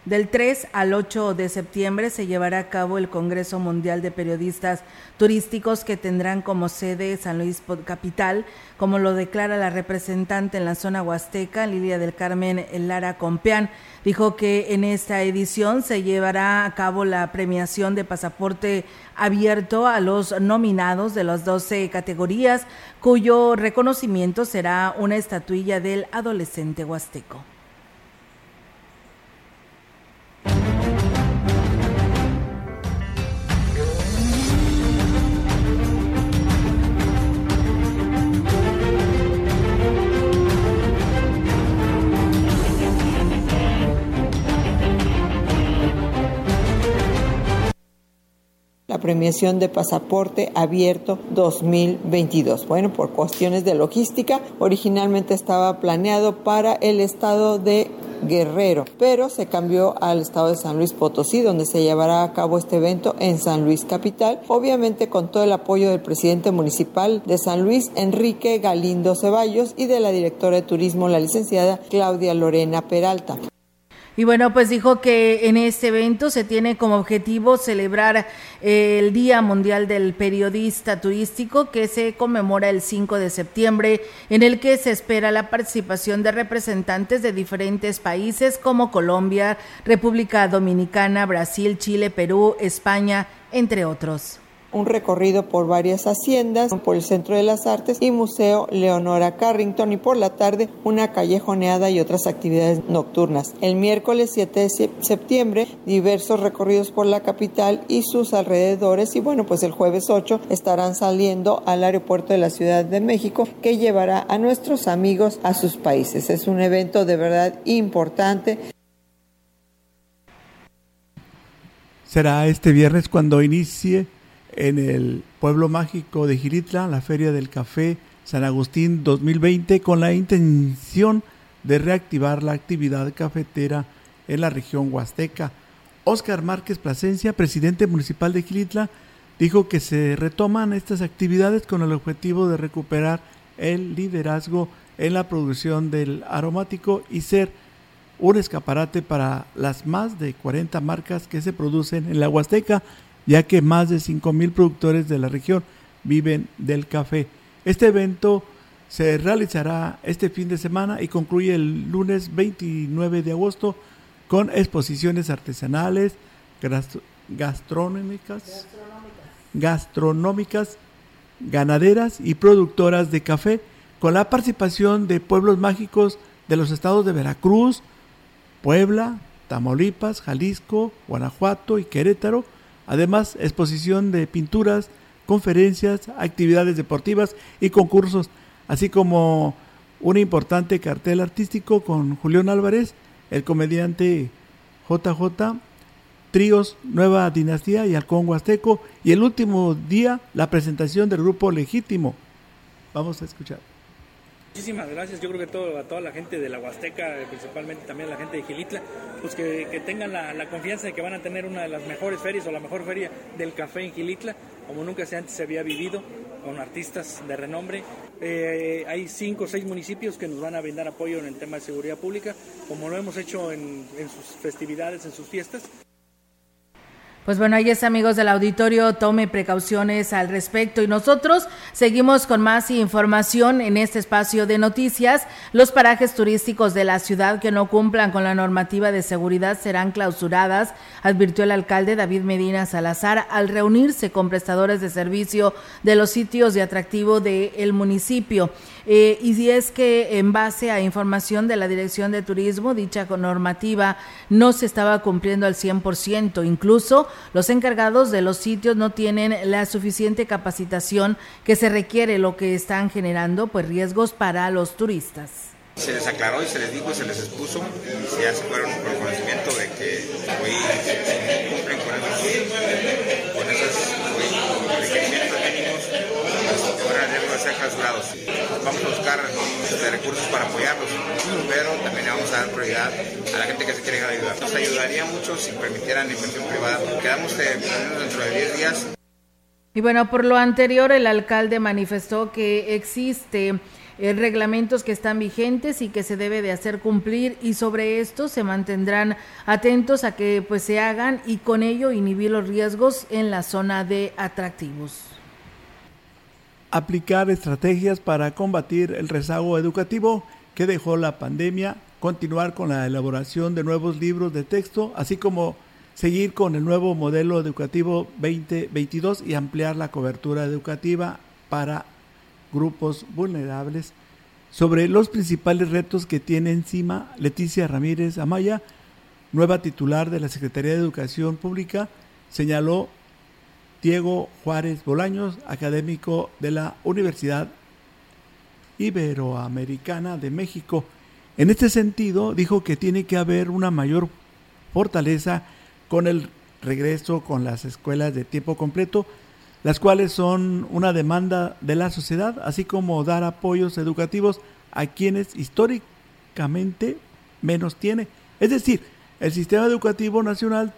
del 0.06 0.30
3 0.30 0.68
al 0.72 0.94
8 0.94 1.34
de 1.34 1.50
septiembre 1.50 2.12
se 2.12 2.28
llevará 2.28 2.60
a 2.60 2.70
cabo 2.70 3.00
el 3.00 3.10
Congreso 3.10 3.58
Mundial 3.58 4.04
de 4.04 4.12
Periodistas 4.12 4.84
Turísticos 5.18 5.84
que 5.84 5.98
tendrán 5.98 6.44
como 6.44 6.70
sede 6.70 7.18
San 7.18 7.40
Luis 7.40 7.64
Capital, 7.86 8.46
como 8.78 9.00
lo 9.00 9.16
declara 9.16 9.58
la 9.58 9.72
representante 9.72 10.58
en 10.58 10.66
la 10.66 10.76
zona 10.76 11.02
huasteca, 11.02 11.66
Lilia 11.66 11.98
del 11.98 12.14
Carmen 12.14 12.66
Lara 12.88 13.18
Compeán. 13.18 13.72
Dijo 14.04 14.36
que 14.36 14.74
en 14.76 14.84
esta 14.84 15.24
edición 15.24 15.82
se 15.82 16.04
llevará 16.04 16.66
a 16.66 16.76
cabo 16.76 17.04
la 17.04 17.32
premiación 17.32 17.96
de 17.96 18.04
pasaporte 18.04 18.86
abierto 19.16 19.88
a 19.88 20.00
los 20.02 20.40
nominados 20.40 21.16
de 21.16 21.24
las 21.24 21.46
12 21.46 21.90
categorías, 21.90 22.68
cuyo 23.00 23.56
reconocimiento 23.56 24.46
será 24.46 24.94
una 25.00 25.16
estatuilla 25.16 25.80
del 25.80 26.06
adolescente 26.12 26.86
huasteco. 26.86 27.55
La 48.96 49.02
premiación 49.02 49.60
de 49.60 49.68
pasaporte 49.68 50.54
abierto 50.56 51.20
2022. 51.32 52.66
Bueno, 52.66 52.94
por 52.94 53.10
cuestiones 53.12 53.66
de 53.66 53.76
logística, 53.76 54.40
originalmente 54.58 55.34
estaba 55.34 55.82
planeado 55.82 56.46
para 56.46 56.76
el 56.76 57.02
estado 57.02 57.60
de 57.60 57.92
Guerrero, 58.26 58.86
pero 58.98 59.28
se 59.28 59.48
cambió 59.48 60.02
al 60.02 60.22
estado 60.22 60.48
de 60.48 60.56
San 60.56 60.78
Luis 60.78 60.94
Potosí, 60.94 61.42
donde 61.42 61.66
se 61.66 61.84
llevará 61.84 62.24
a 62.24 62.32
cabo 62.32 62.58
este 62.58 62.78
evento 62.78 63.18
en 63.20 63.38
San 63.38 63.66
Luis 63.66 63.84
Capital, 63.84 64.40
obviamente 64.48 65.10
con 65.10 65.30
todo 65.30 65.44
el 65.44 65.52
apoyo 65.52 65.90
del 65.90 66.00
presidente 66.00 66.52
municipal 66.52 67.22
de 67.26 67.38
San 67.38 67.64
Luis, 67.64 67.92
Enrique 67.96 68.60
Galindo 68.60 69.14
Ceballos, 69.16 69.74
y 69.76 69.88
de 69.88 70.00
la 70.00 70.12
directora 70.12 70.56
de 70.56 70.62
turismo, 70.62 71.10
la 71.10 71.20
licenciada 71.20 71.82
Claudia 71.90 72.34
Lorena 72.34 72.88
Peralta. 72.88 73.38
Y 74.18 74.24
bueno, 74.24 74.54
pues 74.54 74.70
dijo 74.70 75.02
que 75.02 75.50
en 75.50 75.58
este 75.58 75.88
evento 75.88 76.30
se 76.30 76.46
tiene 76.46 76.78
como 76.78 76.96
objetivo 76.96 77.58
celebrar 77.58 78.28
eh, 78.62 79.00
el 79.00 79.12
Día 79.12 79.42
Mundial 79.42 79.88
del 79.88 80.14
Periodista 80.14 81.02
Turístico 81.02 81.70
que 81.70 81.90
se 81.90 82.14
conmemora 82.14 82.70
el 82.70 82.82
5 82.82 83.18
de 83.18 83.30
septiembre, 83.30 84.02
en 84.30 84.42
el 84.42 84.62
que 84.62 84.78
se 84.78 84.92
espera 84.92 85.32
la 85.32 85.50
participación 85.50 86.24
de 86.24 86.32
representantes 86.32 87.22
de 87.22 87.34
diferentes 87.34 88.00
países 88.00 88.58
como 88.58 88.90
Colombia, 88.90 89.58
República 89.84 90.48
Dominicana, 90.48 91.26
Brasil, 91.26 91.78
Chile, 91.78 92.10
Perú, 92.10 92.56
España, 92.62 93.28
entre 93.52 93.84
otros 93.84 94.40
un 94.76 94.86
recorrido 94.86 95.48
por 95.48 95.68
varias 95.68 96.06
haciendas, 96.06 96.72
por 96.84 96.98
el 96.98 97.02
Centro 97.02 97.36
de 97.36 97.44
las 97.44 97.66
Artes 97.66 97.98
y 98.02 98.12
Museo 98.12 98.68
Leonora 98.70 99.38
Carrington 99.38 99.94
y 99.94 99.98
por 99.98 100.18
la 100.18 100.32
tarde 100.32 100.70
una 100.84 101.14
callejoneada 101.14 101.90
y 101.90 102.02
otras 102.02 102.28
actividades 102.28 102.82
nocturnas. 102.90 103.54
El 103.62 103.78
miércoles 103.78 104.32
7 104.34 104.60
de 104.60 104.90
septiembre 105.00 105.68
diversos 105.86 106.42
recorridos 106.42 106.92
por 106.92 107.06
la 107.06 107.22
capital 107.22 107.86
y 107.88 108.04
sus 108.04 108.34
alrededores 108.34 109.16
y 109.16 109.22
bueno 109.22 109.46
pues 109.46 109.64
el 109.64 109.72
jueves 109.72 110.10
8 110.10 110.42
estarán 110.50 110.94
saliendo 110.94 111.64
al 111.66 111.84
aeropuerto 111.84 112.34
de 112.34 112.40
la 112.40 112.50
Ciudad 112.50 112.84
de 112.84 113.00
México 113.00 113.48
que 113.62 113.78
llevará 113.78 114.26
a 114.28 114.38
nuestros 114.38 114.90
amigos 114.90 115.40
a 115.44 115.54
sus 115.54 115.78
países. 115.78 116.30
Es 116.30 116.48
un 116.48 116.60
evento 116.60 117.06
de 117.06 117.16
verdad 117.16 117.60
importante. 117.64 118.60
Será 122.06 122.48
este 122.48 122.74
viernes 122.74 123.08
cuando 123.08 123.42
inicie 123.42 124.08
en 124.56 124.80
el 124.80 125.24
pueblo 125.40 125.70
mágico 125.70 126.28
de 126.28 126.38
Giritla 126.38 126.88
la 126.88 127.02
Feria 127.02 127.32
del 127.32 127.50
Café 127.50 127.98
San 128.24 128.44
Agustín 128.44 129.04
2020 129.04 129.82
con 129.82 130.00
la 130.00 130.14
intención 130.14 131.24
de 131.64 131.78
reactivar 131.80 132.44
la 132.44 132.54
actividad 132.54 133.14
cafetera 133.14 133.86
en 134.28 134.42
la 134.42 134.50
región 134.50 134.92
huasteca. 134.92 135.52
Óscar 136.04 136.42
Márquez 136.42 136.78
Plasencia, 136.78 137.34
presidente 137.34 137.88
municipal 137.88 138.34
de 138.34 138.44
Gilitla, 138.44 138.90
dijo 139.40 139.68
que 139.68 139.80
se 139.80 140.16
retoman 140.16 140.74
estas 140.74 141.02
actividades 141.02 141.68
con 141.68 141.82
el 141.82 141.92
objetivo 141.92 142.48
de 142.48 142.58
recuperar 142.58 143.20
el 143.58 143.96
liderazgo 143.96 144.70
en 144.98 145.14
la 145.14 145.28
producción 145.28 145.92
del 145.92 146.24
aromático 146.28 147.04
y 147.10 147.22
ser 147.22 147.52
un 148.18 148.38
escaparate 148.38 149.02
para 149.02 149.46
las 149.56 149.86
más 149.86 150.20
de 150.20 150.34
40 150.34 150.80
marcas 150.82 151.28
que 151.28 151.42
se 151.42 151.54
producen 151.54 152.10
en 152.10 152.20
la 152.20 152.30
Huasteca, 152.30 152.82
ya 153.26 153.44
que 153.44 153.62
más 153.62 153.90
de 153.90 153.98
5.000 153.98 154.52
productores 154.52 155.08
de 155.08 155.20
la 155.20 155.30
región 155.30 155.64
viven 156.04 156.48
del 156.58 156.88
café. 156.88 157.28
Este 157.66 157.88
evento 157.88 158.44
se 158.90 159.18
realizará 159.18 160.00
este 160.04 160.30
fin 160.30 160.48
de 160.48 160.58
semana 160.58 161.02
y 161.02 161.08
concluye 161.08 161.56
el 161.56 161.92
lunes 161.92 162.36
29 162.36 163.24
de 163.24 163.32
agosto 163.32 163.76
con 164.28 164.50
exposiciones 164.50 165.30
artesanales, 165.30 166.14
gastronómicas, 167.30 168.68
gastronómicas, 169.54 170.78
ganaderas 171.40 172.20
y 172.20 172.36
productoras 172.36 173.12
de 173.12 173.22
café, 173.22 173.62
con 174.00 174.14
la 174.14 174.30
participación 174.30 175.08
de 175.08 175.20
pueblos 175.20 175.58
mágicos 175.58 176.20
de 176.48 176.56
los 176.58 176.72
estados 176.72 177.06
de 177.06 177.12
Veracruz, 177.12 177.82
Puebla, 178.62 179.20
Tamaulipas, 179.48 180.22
Jalisco, 180.22 180.92
Guanajuato 181.08 181.80
y 181.80 181.86
Querétaro, 181.86 182.46
además 182.88 183.38
exposición 183.40 184.12
de 184.12 184.28
pinturas, 184.28 184.90
conferencias, 185.26 186.10
actividades 186.18 186.78
deportivas 186.78 187.36
y 187.60 187.70
concursos, 187.70 188.30
así 188.68 188.90
como 188.90 189.56
un 190.00 190.18
importante 190.18 190.80
cartel 190.80 191.20
artístico 191.20 191.82
con 191.82 192.16
Julián 192.18 192.50
Álvarez, 192.50 192.94
el 193.32 193.44
comediante 193.44 194.30
JJ, 194.90 195.58
tríos 196.32 196.78
Nueva 196.84 197.30
Dinastía 197.32 197.88
y 197.88 197.96
Halcón 197.96 198.28
Huasteco, 198.28 198.82
y 199.04 199.12
el 199.12 199.24
último 199.24 199.74
día 199.74 200.20
la 200.34 200.50
presentación 200.50 201.10
del 201.10 201.22
grupo 201.22 201.52
Legítimo. 201.52 202.14
Vamos 202.94 203.22
a 203.22 203.26
escuchar. 203.26 203.75
Muchísimas 204.56 204.90
gracias. 204.90 205.20
Yo 205.20 205.28
creo 205.28 205.42
que 205.42 205.48
todo, 205.48 205.78
a 205.78 205.84
toda 205.84 206.00
la 206.00 206.14
gente 206.14 206.40
de 206.40 206.48
la 206.48 206.60
Huasteca, 206.60 207.18
principalmente 207.28 207.86
también 207.86 208.08
a 208.08 208.14
la 208.14 208.18
gente 208.18 208.38
de 208.38 208.44
Gilitla, 208.44 208.82
pues 209.20 209.36
que, 209.36 209.82
tengan 209.86 210.14
la, 210.14 210.50
confianza 210.50 210.88
de 210.88 210.94
que 210.94 211.02
van 211.02 211.14
a 211.14 211.22
tener 211.22 211.46
una 211.46 211.64
de 211.64 211.68
las 211.68 211.86
mejores 211.86 212.22
ferias 212.22 212.48
o 212.48 212.54
la 212.54 212.62
mejor 212.62 212.86
feria 212.86 213.12
del 213.38 213.54
café 213.54 213.82
en 213.82 213.92
Gilitla, 213.92 214.34
como 214.66 214.86
nunca 214.86 215.06
se 215.06 215.18
antes 215.18 215.34
se 215.34 215.44
había 215.44 215.62
vivido, 215.62 216.02
con 216.46 216.58
artistas 216.58 217.22
de 217.28 217.36
renombre. 217.36 217.84
Eh, 218.22 218.86
hay 218.88 219.10
cinco 219.10 219.44
o 219.44 219.48
seis 219.48 219.66
municipios 219.66 220.18
que 220.18 220.30
nos 220.30 220.40
van 220.40 220.56
a 220.56 220.62
brindar 220.62 220.88
apoyo 220.88 221.20
en 221.20 221.26
el 221.26 221.36
tema 221.36 221.58
de 221.58 221.62
seguridad 221.62 221.98
pública, 221.98 222.34
como 222.70 222.88
lo 222.88 222.96
hemos 222.96 223.18
hecho 223.18 223.52
en 223.52 223.86
sus 224.08 224.38
festividades, 224.42 225.04
en 225.04 225.12
sus 225.12 225.28
fiestas. 225.28 225.64
Pues 227.26 227.40
bueno, 227.40 227.56
ahí 227.56 227.72
es 227.72 227.84
amigos 227.84 228.16
del 228.16 228.28
auditorio, 228.28 228.94
tome 228.94 229.28
precauciones 229.28 230.14
al 230.14 230.30
respecto 230.30 230.84
y 230.84 230.88
nosotros 230.88 231.48
seguimos 231.74 232.28
con 232.28 232.40
más 232.40 232.70
información 232.70 233.62
en 233.62 233.78
este 233.78 233.98
espacio 233.98 234.46
de 234.46 234.60
noticias. 234.60 235.24
Los 235.52 235.72
parajes 235.72 236.14
turísticos 236.14 236.76
de 236.76 236.84
la 236.84 237.00
ciudad 237.00 237.40
que 237.40 237.50
no 237.50 237.68
cumplan 237.68 238.12
con 238.12 238.24
la 238.24 238.36
normativa 238.36 238.92
de 238.92 239.02
seguridad 239.02 239.60
serán 239.60 239.92
clausuradas, 239.92 240.76
advirtió 241.02 241.46
el 241.46 241.52
alcalde 241.52 241.96
David 241.96 242.22
Medina 242.22 242.68
Salazar 242.68 243.26
al 243.32 243.50
reunirse 243.50 244.12
con 244.12 244.30
prestadores 244.30 244.80
de 244.80 244.92
servicio 244.92 245.56
de 245.82 245.96
los 245.96 246.12
sitios 246.12 246.54
de 246.54 246.62
atractivo 246.62 247.22
del 247.22 247.74
municipio. 247.74 248.52
Eh, 248.88 249.18
y 249.22 249.34
si 249.34 249.50
es 249.50 249.72
que 249.72 250.20
en 250.20 250.32
base 250.32 250.72
a 250.72 250.80
información 250.80 251.48
de 251.48 251.56
la 251.56 251.68
Dirección 251.68 252.12
de 252.12 252.22
Turismo, 252.22 252.74
dicha 252.74 253.06
normativa 253.06 253.98
no 254.30 254.54
se 254.54 254.66
estaba 254.66 255.02
cumpliendo 255.02 255.46
al 255.46 255.56
100%. 255.56 256.46
Incluso 256.46 257.08
los 257.34 257.50
encargados 257.50 258.12
de 258.12 258.22
los 258.22 258.38
sitios 258.38 258.76
no 258.76 258.92
tienen 258.92 259.50
la 259.50 259.66
suficiente 259.66 260.26
capacitación 260.26 261.18
que 261.44 261.56
se 261.56 261.70
requiere, 261.70 262.20
lo 262.20 262.38
que 262.38 262.56
están 262.56 262.90
generando 262.90 263.48
pues 263.48 263.68
riesgos 263.68 264.14
para 264.14 264.50
los 264.52 264.78
turistas. 264.78 265.56
Se 265.76 265.92
les 265.92 266.08
aclaró 266.08 266.42
y 266.42 266.48
se 266.48 266.58
les 266.58 266.72
dijo, 266.72 266.94
se 266.94 267.06
les 267.06 267.20
expuso 267.20 267.60
y 267.84 268.22
ya 268.22 268.34
se 268.34 268.44
fueron 268.46 268.72
por 268.72 268.94
conocimiento 268.96 269.52
de 269.56 269.68
que 269.72 270.10
hoy 270.42 270.52
cumplen 271.50 271.80
con 271.80 271.96
esos, 271.96 272.22
con 273.34 273.50
esos 273.50 273.74
requerimientos 274.80 275.38
mínimos, 275.42 275.82
ahora 276.82 277.08
deben 277.12 277.40
ser 277.40 277.56
clausurados. 277.56 278.06
Vamos 278.66 278.84
a 278.84 278.90
buscar 278.90 279.20
este, 279.64 279.92
recursos 279.92 280.26
para 280.30 280.46
apoyarlos, 280.46 280.90
pero 281.48 281.70
también 281.84 282.08
vamos 282.08 282.34
a 282.34 282.38
dar 282.38 282.50
prioridad 282.50 282.92
a 283.36 283.38
la 283.38 283.46
gente 283.46 283.64
que 283.64 283.74
se 283.74 283.82
quiere 283.84 284.04
ayudar. 284.04 284.42
Nos 284.42 284.56
ayudaría 284.56 285.06
mucho 285.06 285.38
si 285.38 285.52
permitieran 285.52 286.10
inversión 286.10 286.44
privada. 286.46 286.80
Quedamos 287.00 287.38
de, 287.38 287.46
dentro 287.46 288.22
de 288.22 288.32
10 288.32 288.58
días. 288.58 288.88
Y 289.76 289.82
bueno, 289.82 290.10
por 290.10 290.26
lo 290.26 290.36
anterior, 290.36 290.92
el 290.92 291.06
alcalde 291.06 291.60
manifestó 291.60 292.32
que 292.32 292.74
existe 292.74 293.60
eh, 294.00 294.14
reglamentos 294.14 294.84
que 294.84 294.94
están 294.94 295.20
vigentes 295.20 295.84
y 295.84 295.90
que 295.90 296.02
se 296.02 296.18
debe 296.18 296.42
de 296.42 296.52
hacer 296.52 296.80
cumplir 296.80 297.38
y 297.44 297.54
sobre 297.54 298.00
esto 298.00 298.28
se 298.28 298.44
mantendrán 298.44 299.16
atentos 299.46 300.04
a 300.04 300.16
que 300.16 300.44
pues 300.46 300.64
se 300.64 300.80
hagan 300.80 301.22
y 301.28 301.38
con 301.38 301.62
ello 301.62 301.92
inhibir 301.92 302.32
los 302.32 302.48
riesgos 302.48 303.06
en 303.12 303.30
la 303.30 303.44
zona 303.44 303.84
de 303.84 304.12
atractivos 304.18 305.15
aplicar 306.76 307.30
estrategias 307.30 308.02
para 308.02 308.36
combatir 308.36 308.92
el 308.92 309.08
rezago 309.08 309.58
educativo 309.58 310.26
que 310.56 310.66
dejó 310.66 310.98
la 310.98 311.20
pandemia, 311.20 311.78
continuar 312.02 312.54
con 312.54 312.68
la 312.68 312.86
elaboración 312.86 313.56
de 313.56 313.64
nuevos 313.64 313.96
libros 313.98 314.34
de 314.34 314.44
texto, 314.44 314.92
así 314.98 315.16
como 315.16 315.56
seguir 315.94 316.34
con 316.34 316.54
el 316.54 316.66
nuevo 316.66 316.94
modelo 316.94 317.40
educativo 317.40 318.08
2022 318.20 319.24
y 319.26 319.36
ampliar 319.36 319.78
la 319.78 319.88
cobertura 319.88 320.44
educativa 320.44 321.18
para 321.48 321.86
grupos 322.52 323.06
vulnerables. 323.16 323.94
Sobre 324.52 324.90
los 324.90 325.08
principales 325.08 325.70
retos 325.70 326.06
que 326.06 326.20
tiene 326.20 326.52
encima 326.52 327.10
Leticia 327.18 327.70
Ramírez 327.70 328.18
Amaya, 328.18 328.62
nueva 329.32 329.62
titular 329.62 330.10
de 330.10 330.20
la 330.20 330.28
Secretaría 330.28 330.74
de 330.74 330.80
Educación 330.80 331.38
Pública, 331.38 331.88
señaló 332.30 332.90
Diego 333.86 334.30
Juárez 334.44 334.84
Bolaños, 334.84 335.38
académico 335.46 336.32
de 336.40 336.50
la 336.50 336.74
Universidad 336.84 337.50
Iberoamericana 338.80 340.18
de 340.18 340.32
México. 340.32 340.84
En 341.38 341.52
este 341.52 341.70
sentido, 341.70 342.34
dijo 342.34 342.64
que 342.64 342.78
tiene 342.78 343.04
que 343.04 343.16
haber 343.16 343.52
una 343.52 343.70
mayor 343.70 344.10
fortaleza 344.74 345.44
con 345.88 346.08
el 346.08 346.32
regreso 346.64 347.22
con 347.22 347.44
las 347.44 347.64
escuelas 347.64 348.16
de 348.16 348.24
tiempo 348.24 348.58
completo, 348.58 349.06
las 349.64 349.80
cuales 349.80 350.14
son 350.14 350.66
una 350.72 350.92
demanda 350.92 351.56
de 351.62 351.76
la 351.76 351.92
sociedad, 351.92 352.42
así 352.44 352.66
como 352.66 353.04
dar 353.04 353.24
apoyos 353.24 353.78
educativos 353.78 354.42
a 354.72 354.88
quienes 354.88 355.36
históricamente 355.36 356.98
menos 357.44 357.76
tiene. 357.76 358.08
Es 358.40 358.50
decir, 358.50 358.82
el 359.20 359.32
sistema 359.32 359.68
educativo 359.68 360.24
nacional 360.24 360.74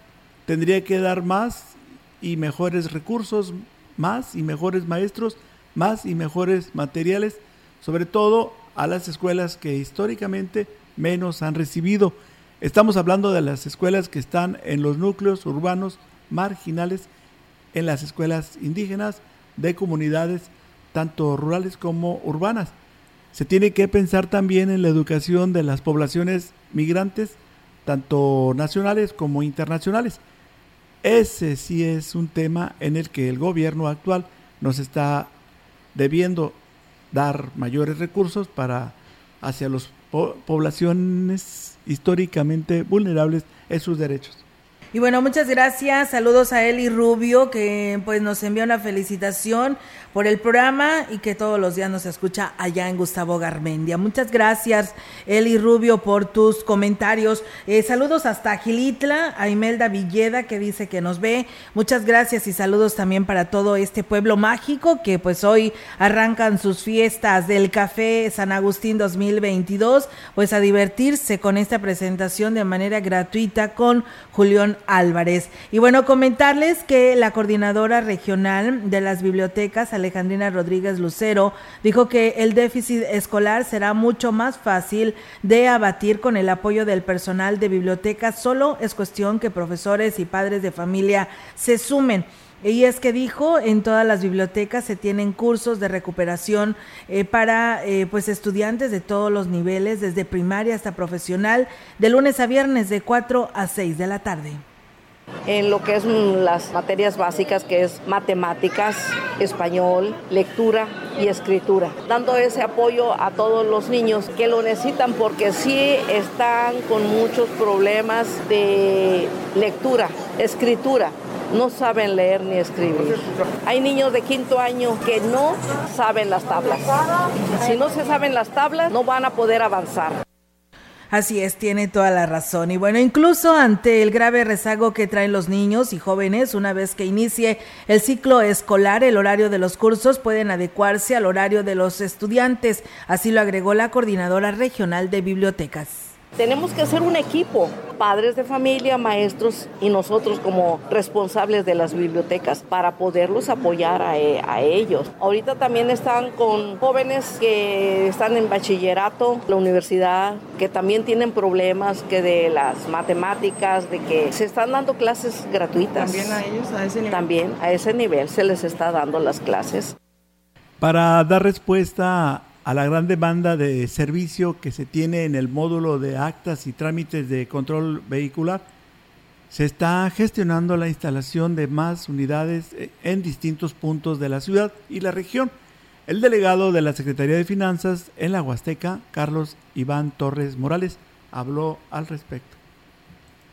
tendría 0.46 0.84
que 0.84 1.00
dar 1.00 1.24
más 1.24 1.77
y 2.22 2.38
mejores 2.38 2.92
recursos, 2.92 3.54
más 3.98 4.36
y 4.36 4.44
mejores 4.44 4.88
maestros, 4.88 5.38
más 5.76 6.06
y 6.06 6.16
mejores 6.16 6.74
materiales, 6.74 7.38
sobre 7.82 8.06
todo 8.06 8.54
a 8.76 8.88
las 8.88 9.08
escuelas 9.08 9.58
que 9.58 9.76
históricamente 9.76 10.68
menos 10.96 11.42
han 11.42 11.56
recibido. 11.56 12.14
Estamos 12.62 12.98
hablando 12.98 13.32
de 13.32 13.42
las 13.42 13.68
escuelas 13.68 14.10
que 14.10 14.20
están 14.20 14.60
en 14.64 14.82
los 14.82 14.98
núcleos 14.98 15.46
urbanos 15.46 16.00
marginales, 16.30 17.08
en 17.74 17.86
las 17.86 18.02
escuelas 18.04 18.58
indígenas 18.62 19.22
de 19.58 19.76
comunidades 19.76 20.44
tanto 20.94 21.38
rurales 21.38 21.78
como 21.78 22.20
urbanas. 22.24 22.70
Se 23.32 23.46
tiene 23.46 23.72
que 23.72 23.88
pensar 23.88 24.26
también 24.28 24.72
en 24.72 24.82
la 24.82 24.88
educación 24.88 25.54
de 25.54 25.62
las 25.62 25.82
poblaciones 25.82 26.54
migrantes, 26.74 27.34
tanto 27.86 28.54
nacionales 28.56 29.14
como 29.14 29.44
internacionales. 29.44 30.20
Ese 31.08 31.56
sí 31.56 31.84
es 31.84 32.16
un 32.16 32.28
tema 32.28 32.76
en 32.80 32.98
el 32.98 33.10
que 33.10 33.30
el 33.30 33.40
gobierno 33.40 33.88
actual 33.88 34.26
nos 34.60 34.80
está 34.80 35.28
debiendo 35.94 36.54
dar 37.12 37.50
mayores 37.56 37.98
recursos 37.98 38.48
para 38.48 38.94
hacia 39.42 39.70
las 39.70 39.90
poblaciones 40.12 41.78
históricamente 41.86 42.84
vulnerables 42.84 43.44
en 43.70 43.80
sus 43.80 43.98
derechos. 43.98 44.38
Y 44.94 45.00
bueno, 45.00 45.22
muchas 45.22 45.48
gracias. 45.50 46.12
Saludos 46.12 46.54
a 46.54 46.66
Eli 46.66 46.90
Rubio, 46.90 47.52
que 47.52 48.02
pues 48.06 48.22
nos 48.22 48.42
envía 48.44 48.64
una 48.64 48.80
felicitación 48.80 49.78
por 50.18 50.26
el 50.26 50.40
programa 50.40 51.06
y 51.12 51.20
que 51.20 51.36
todos 51.36 51.60
los 51.60 51.76
días 51.76 51.92
nos 51.92 52.08
escucha 52.08 52.54
allá 52.58 52.90
en 52.90 52.98
Gustavo 52.98 53.38
Garmendia. 53.38 54.00
Muchas 54.00 54.32
gracias, 54.32 54.96
Eli 55.28 55.60
Rubio, 55.60 56.00
por 56.00 56.26
tus 56.26 56.64
comentarios. 56.64 57.44
Eh, 57.68 57.84
saludos 57.84 58.26
hasta 58.26 58.58
Gilitla, 58.58 59.36
a 59.38 59.48
Imelda 59.48 59.90
Villeda, 59.90 60.42
que 60.42 60.58
dice 60.58 60.88
que 60.88 61.02
nos 61.02 61.20
ve. 61.20 61.46
Muchas 61.76 62.04
gracias 62.04 62.48
y 62.48 62.54
saludos 62.54 62.96
también 62.96 63.26
para 63.26 63.52
todo 63.52 63.76
este 63.76 64.04
pueblo 64.04 64.38
mágico 64.38 65.04
que 65.04 65.20
pues 65.20 65.44
hoy 65.44 65.72
arrancan 66.00 66.58
sus 66.58 66.82
fiestas 66.82 67.48
del 67.48 67.70
Café 67.70 68.32
San 68.34 68.52
Agustín 68.52 68.98
2022, 68.98 70.10
pues 70.34 70.52
a 70.52 70.60
divertirse 70.60 71.40
con 71.40 71.58
esta 71.58 71.78
presentación 71.78 72.56
de 72.56 72.64
manera 72.64 73.02
gratuita 73.02 73.76
con 73.76 74.04
Julián 74.32 74.80
Álvarez. 74.88 75.50
Y 75.72 75.78
bueno, 75.78 76.06
comentarles 76.06 76.84
que 76.84 77.16
la 77.16 77.30
coordinadora 77.30 78.02
regional 78.02 78.90
de 78.90 79.02
las 79.02 79.22
bibliotecas, 79.22 79.94
Alejandrina 80.08 80.50
Rodríguez 80.50 81.00
Lucero, 81.00 81.54
dijo 81.84 82.08
que 82.08 82.36
el 82.38 82.54
déficit 82.54 83.04
escolar 83.04 83.66
será 83.66 83.94
mucho 83.94 84.32
más 84.32 84.58
fácil 84.58 85.16
de 85.44 85.68
abatir 85.68 86.22
con 86.22 86.38
el 86.38 86.48
apoyo 86.48 86.86
del 86.86 87.02
personal 87.02 87.60
de 87.60 87.68
bibliotecas. 87.68 88.42
Solo 88.42 88.78
es 88.80 88.96
cuestión 88.96 89.40
que 89.40 89.52
profesores 89.52 90.18
y 90.20 90.26
padres 90.26 90.62
de 90.62 90.72
familia 90.72 91.28
se 91.56 91.78
sumen. 91.78 92.24
Y 92.64 92.86
es 92.86 93.02
que 93.02 93.12
dijo, 93.12 93.60
en 93.60 93.84
todas 93.84 94.08
las 94.08 94.24
bibliotecas 94.24 94.86
se 94.86 94.96
tienen 94.96 95.34
cursos 95.34 95.82
de 95.82 95.90
recuperación 95.90 96.78
eh, 97.10 97.26
para 97.26 97.86
eh, 97.86 98.08
pues 98.10 98.30
estudiantes 98.30 98.92
de 98.92 99.02
todos 99.02 99.30
los 99.30 99.48
niveles, 99.48 100.00
desde 100.00 100.24
primaria 100.24 100.74
hasta 100.74 100.96
profesional, 100.96 101.68
de 102.00 102.10
lunes 102.10 102.40
a 102.40 102.48
viernes 102.48 102.88
de 102.90 103.02
4 103.02 103.52
a 103.54 103.68
6 103.68 103.98
de 103.98 104.08
la 104.08 104.20
tarde 104.20 104.54
en 105.48 105.70
lo 105.70 105.82
que 105.82 105.96
es 105.96 106.06
las 106.06 106.74
materias 106.74 107.18
básicas 107.18 107.64
que 107.64 107.84
es 107.84 108.02
matemáticas, 108.06 108.96
español, 109.40 110.16
lectura 110.30 110.88
y 111.20 111.28
escritura, 111.28 111.90
dando 112.08 112.36
ese 112.36 112.62
apoyo 112.62 113.20
a 113.20 113.32
todos 113.32 113.66
los 113.66 113.90
niños 113.90 114.30
que 114.38 114.48
lo 114.48 114.62
necesitan 114.62 115.14
porque 115.14 115.54
sí 115.54 115.96
están 116.10 116.82
con 116.90 117.08
muchos 117.08 117.48
problemas 117.58 118.28
de 118.50 119.28
lectura, 119.56 120.10
escritura 120.38 121.12
no 121.54 121.70
saben 121.70 122.18
leer 122.18 122.42
ni 122.42 122.58
escribir. 122.58 123.18
Hay 123.66 123.80
niños 123.80 124.12
de 124.12 124.22
quinto 124.22 124.60
año 124.60 125.00
que 125.06 125.22
no 125.22 125.56
saben 125.96 126.30
las 126.30 126.44
tablas. 126.44 126.80
Si 127.66 127.78
no 127.78 127.90
se 127.90 128.04
saben 128.04 128.34
las 128.34 128.50
tablas, 128.50 128.92
no 128.92 129.06
van 129.06 129.24
a 129.24 129.30
poder 129.30 129.62
avanzar. 129.62 130.27
Así 131.10 131.40
es, 131.40 131.56
tiene 131.56 131.88
toda 131.88 132.12
la 132.12 132.26
razón. 132.26 132.70
Y 132.72 132.78
bueno, 132.78 133.00
incluso 133.00 133.56
ante 133.56 134.04
el 134.04 134.12
grave 134.12 134.44
rezago 134.44 134.94
que 134.94 135.08
traen 135.08 135.32
los 135.32 135.48
niños 135.48 135.94
y 135.94 136.00
jóvenes, 136.00 136.54
una 136.54 136.74
vez 136.74 136.96
que 136.96 137.06
inicie 137.06 137.60
el 137.88 138.02
ciclo 138.02 138.42
escolar, 138.42 139.06
el 139.06 139.16
horario 139.16 139.50
de 139.50 139.58
los 139.58 139.78
cursos 139.78 140.20
pueden 140.20 140.52
adecuarse 140.52 141.16
al 141.16 141.26
horario 141.26 141.64
de 141.64 141.76
los 141.76 142.02
estudiantes. 142.02 142.84
Así 143.08 143.32
lo 143.32 143.40
agregó 143.40 143.74
la 143.74 143.90
coordinadora 143.90 144.52
regional 144.52 145.10
de 145.10 145.22
bibliotecas. 145.22 146.17
Tenemos 146.36 146.72
que 146.72 146.86
ser 146.86 147.02
un 147.02 147.16
equipo, 147.16 147.70
padres 147.98 148.36
de 148.36 148.44
familia, 148.44 148.98
maestros 148.98 149.68
y 149.82 149.90
nosotros 149.90 150.40
como 150.40 150.80
responsables 150.92 151.66
de 151.66 151.74
las 151.74 151.96
bibliotecas 151.96 152.64
para 152.68 152.92
poderlos 152.92 153.50
apoyar 153.50 154.02
a, 154.04 154.18
e, 154.18 154.40
a, 154.48 154.62
ellos. 154.62 155.10
Ahorita 155.20 155.56
también 155.56 155.90
están 155.90 156.32
con 156.32 156.78
jóvenes 156.78 157.38
que 157.40 158.08
están 158.08 158.38
en 158.38 158.50
bachillerato, 158.50 159.40
la 159.48 159.56
universidad, 159.56 160.36
que 160.60 160.70
también 160.70 161.06
tienen 161.06 161.32
problemas 161.32 162.04
que 162.04 162.22
de 162.22 162.50
las 162.50 162.88
matemáticas, 162.88 163.90
de 163.90 164.00
que 164.00 164.32
se 164.32 164.46
están 164.46 164.72
dando 164.72 164.94
clases 164.94 165.48
gratuitas. 165.52 166.12
También 166.12 166.32
a 166.32 166.46
ellos, 166.46 166.72
a 166.72 166.86
ese 166.86 167.00
nivel. 167.00 167.12
También 167.12 167.54
a 167.62 167.72
ese 167.72 167.94
nivel 167.94 168.30
se 168.30 168.44
les 168.44 168.64
está 168.64 168.92
dando 168.92 169.20
las 169.20 169.40
clases. 169.40 169.98
Para 170.80 171.24
dar 171.24 171.42
respuesta 171.42 172.44
a 172.68 172.74
la 172.74 172.86
gran 172.86 173.08
demanda 173.08 173.56
de 173.56 173.88
servicio 173.88 174.60
que 174.60 174.74
se 174.74 174.86
tiene 174.86 175.24
en 175.24 175.36
el 175.36 175.48
módulo 175.48 176.00
de 176.00 176.18
actas 176.18 176.68
y 176.68 176.74
trámites 176.74 177.30
de 177.30 177.48
control 177.48 178.04
vehicular, 178.10 178.60
se 179.48 179.64
está 179.64 180.12
gestionando 180.14 180.76
la 180.76 180.90
instalación 180.90 181.56
de 181.56 181.68
más 181.68 182.10
unidades 182.10 182.74
eh, 182.74 182.90
en 183.06 183.24
distintos 183.24 183.74
puntos 183.74 184.20
de 184.20 184.28
la 184.28 184.42
ciudad 184.42 184.74
y 184.90 185.00
la 185.00 185.12
región. 185.12 185.50
El 186.08 186.20
delegado 186.20 186.74
de 186.74 186.82
la 186.82 186.92
Secretaría 186.92 187.38
de 187.38 187.46
Finanzas 187.46 188.12
en 188.18 188.34
la 188.34 188.42
Huasteca, 188.42 189.00
Carlos 189.12 189.56
Iván 189.74 190.12
Torres 190.12 190.58
Morales, 190.58 190.98
habló 191.32 191.80
al 191.90 192.06
respecto. 192.06 192.57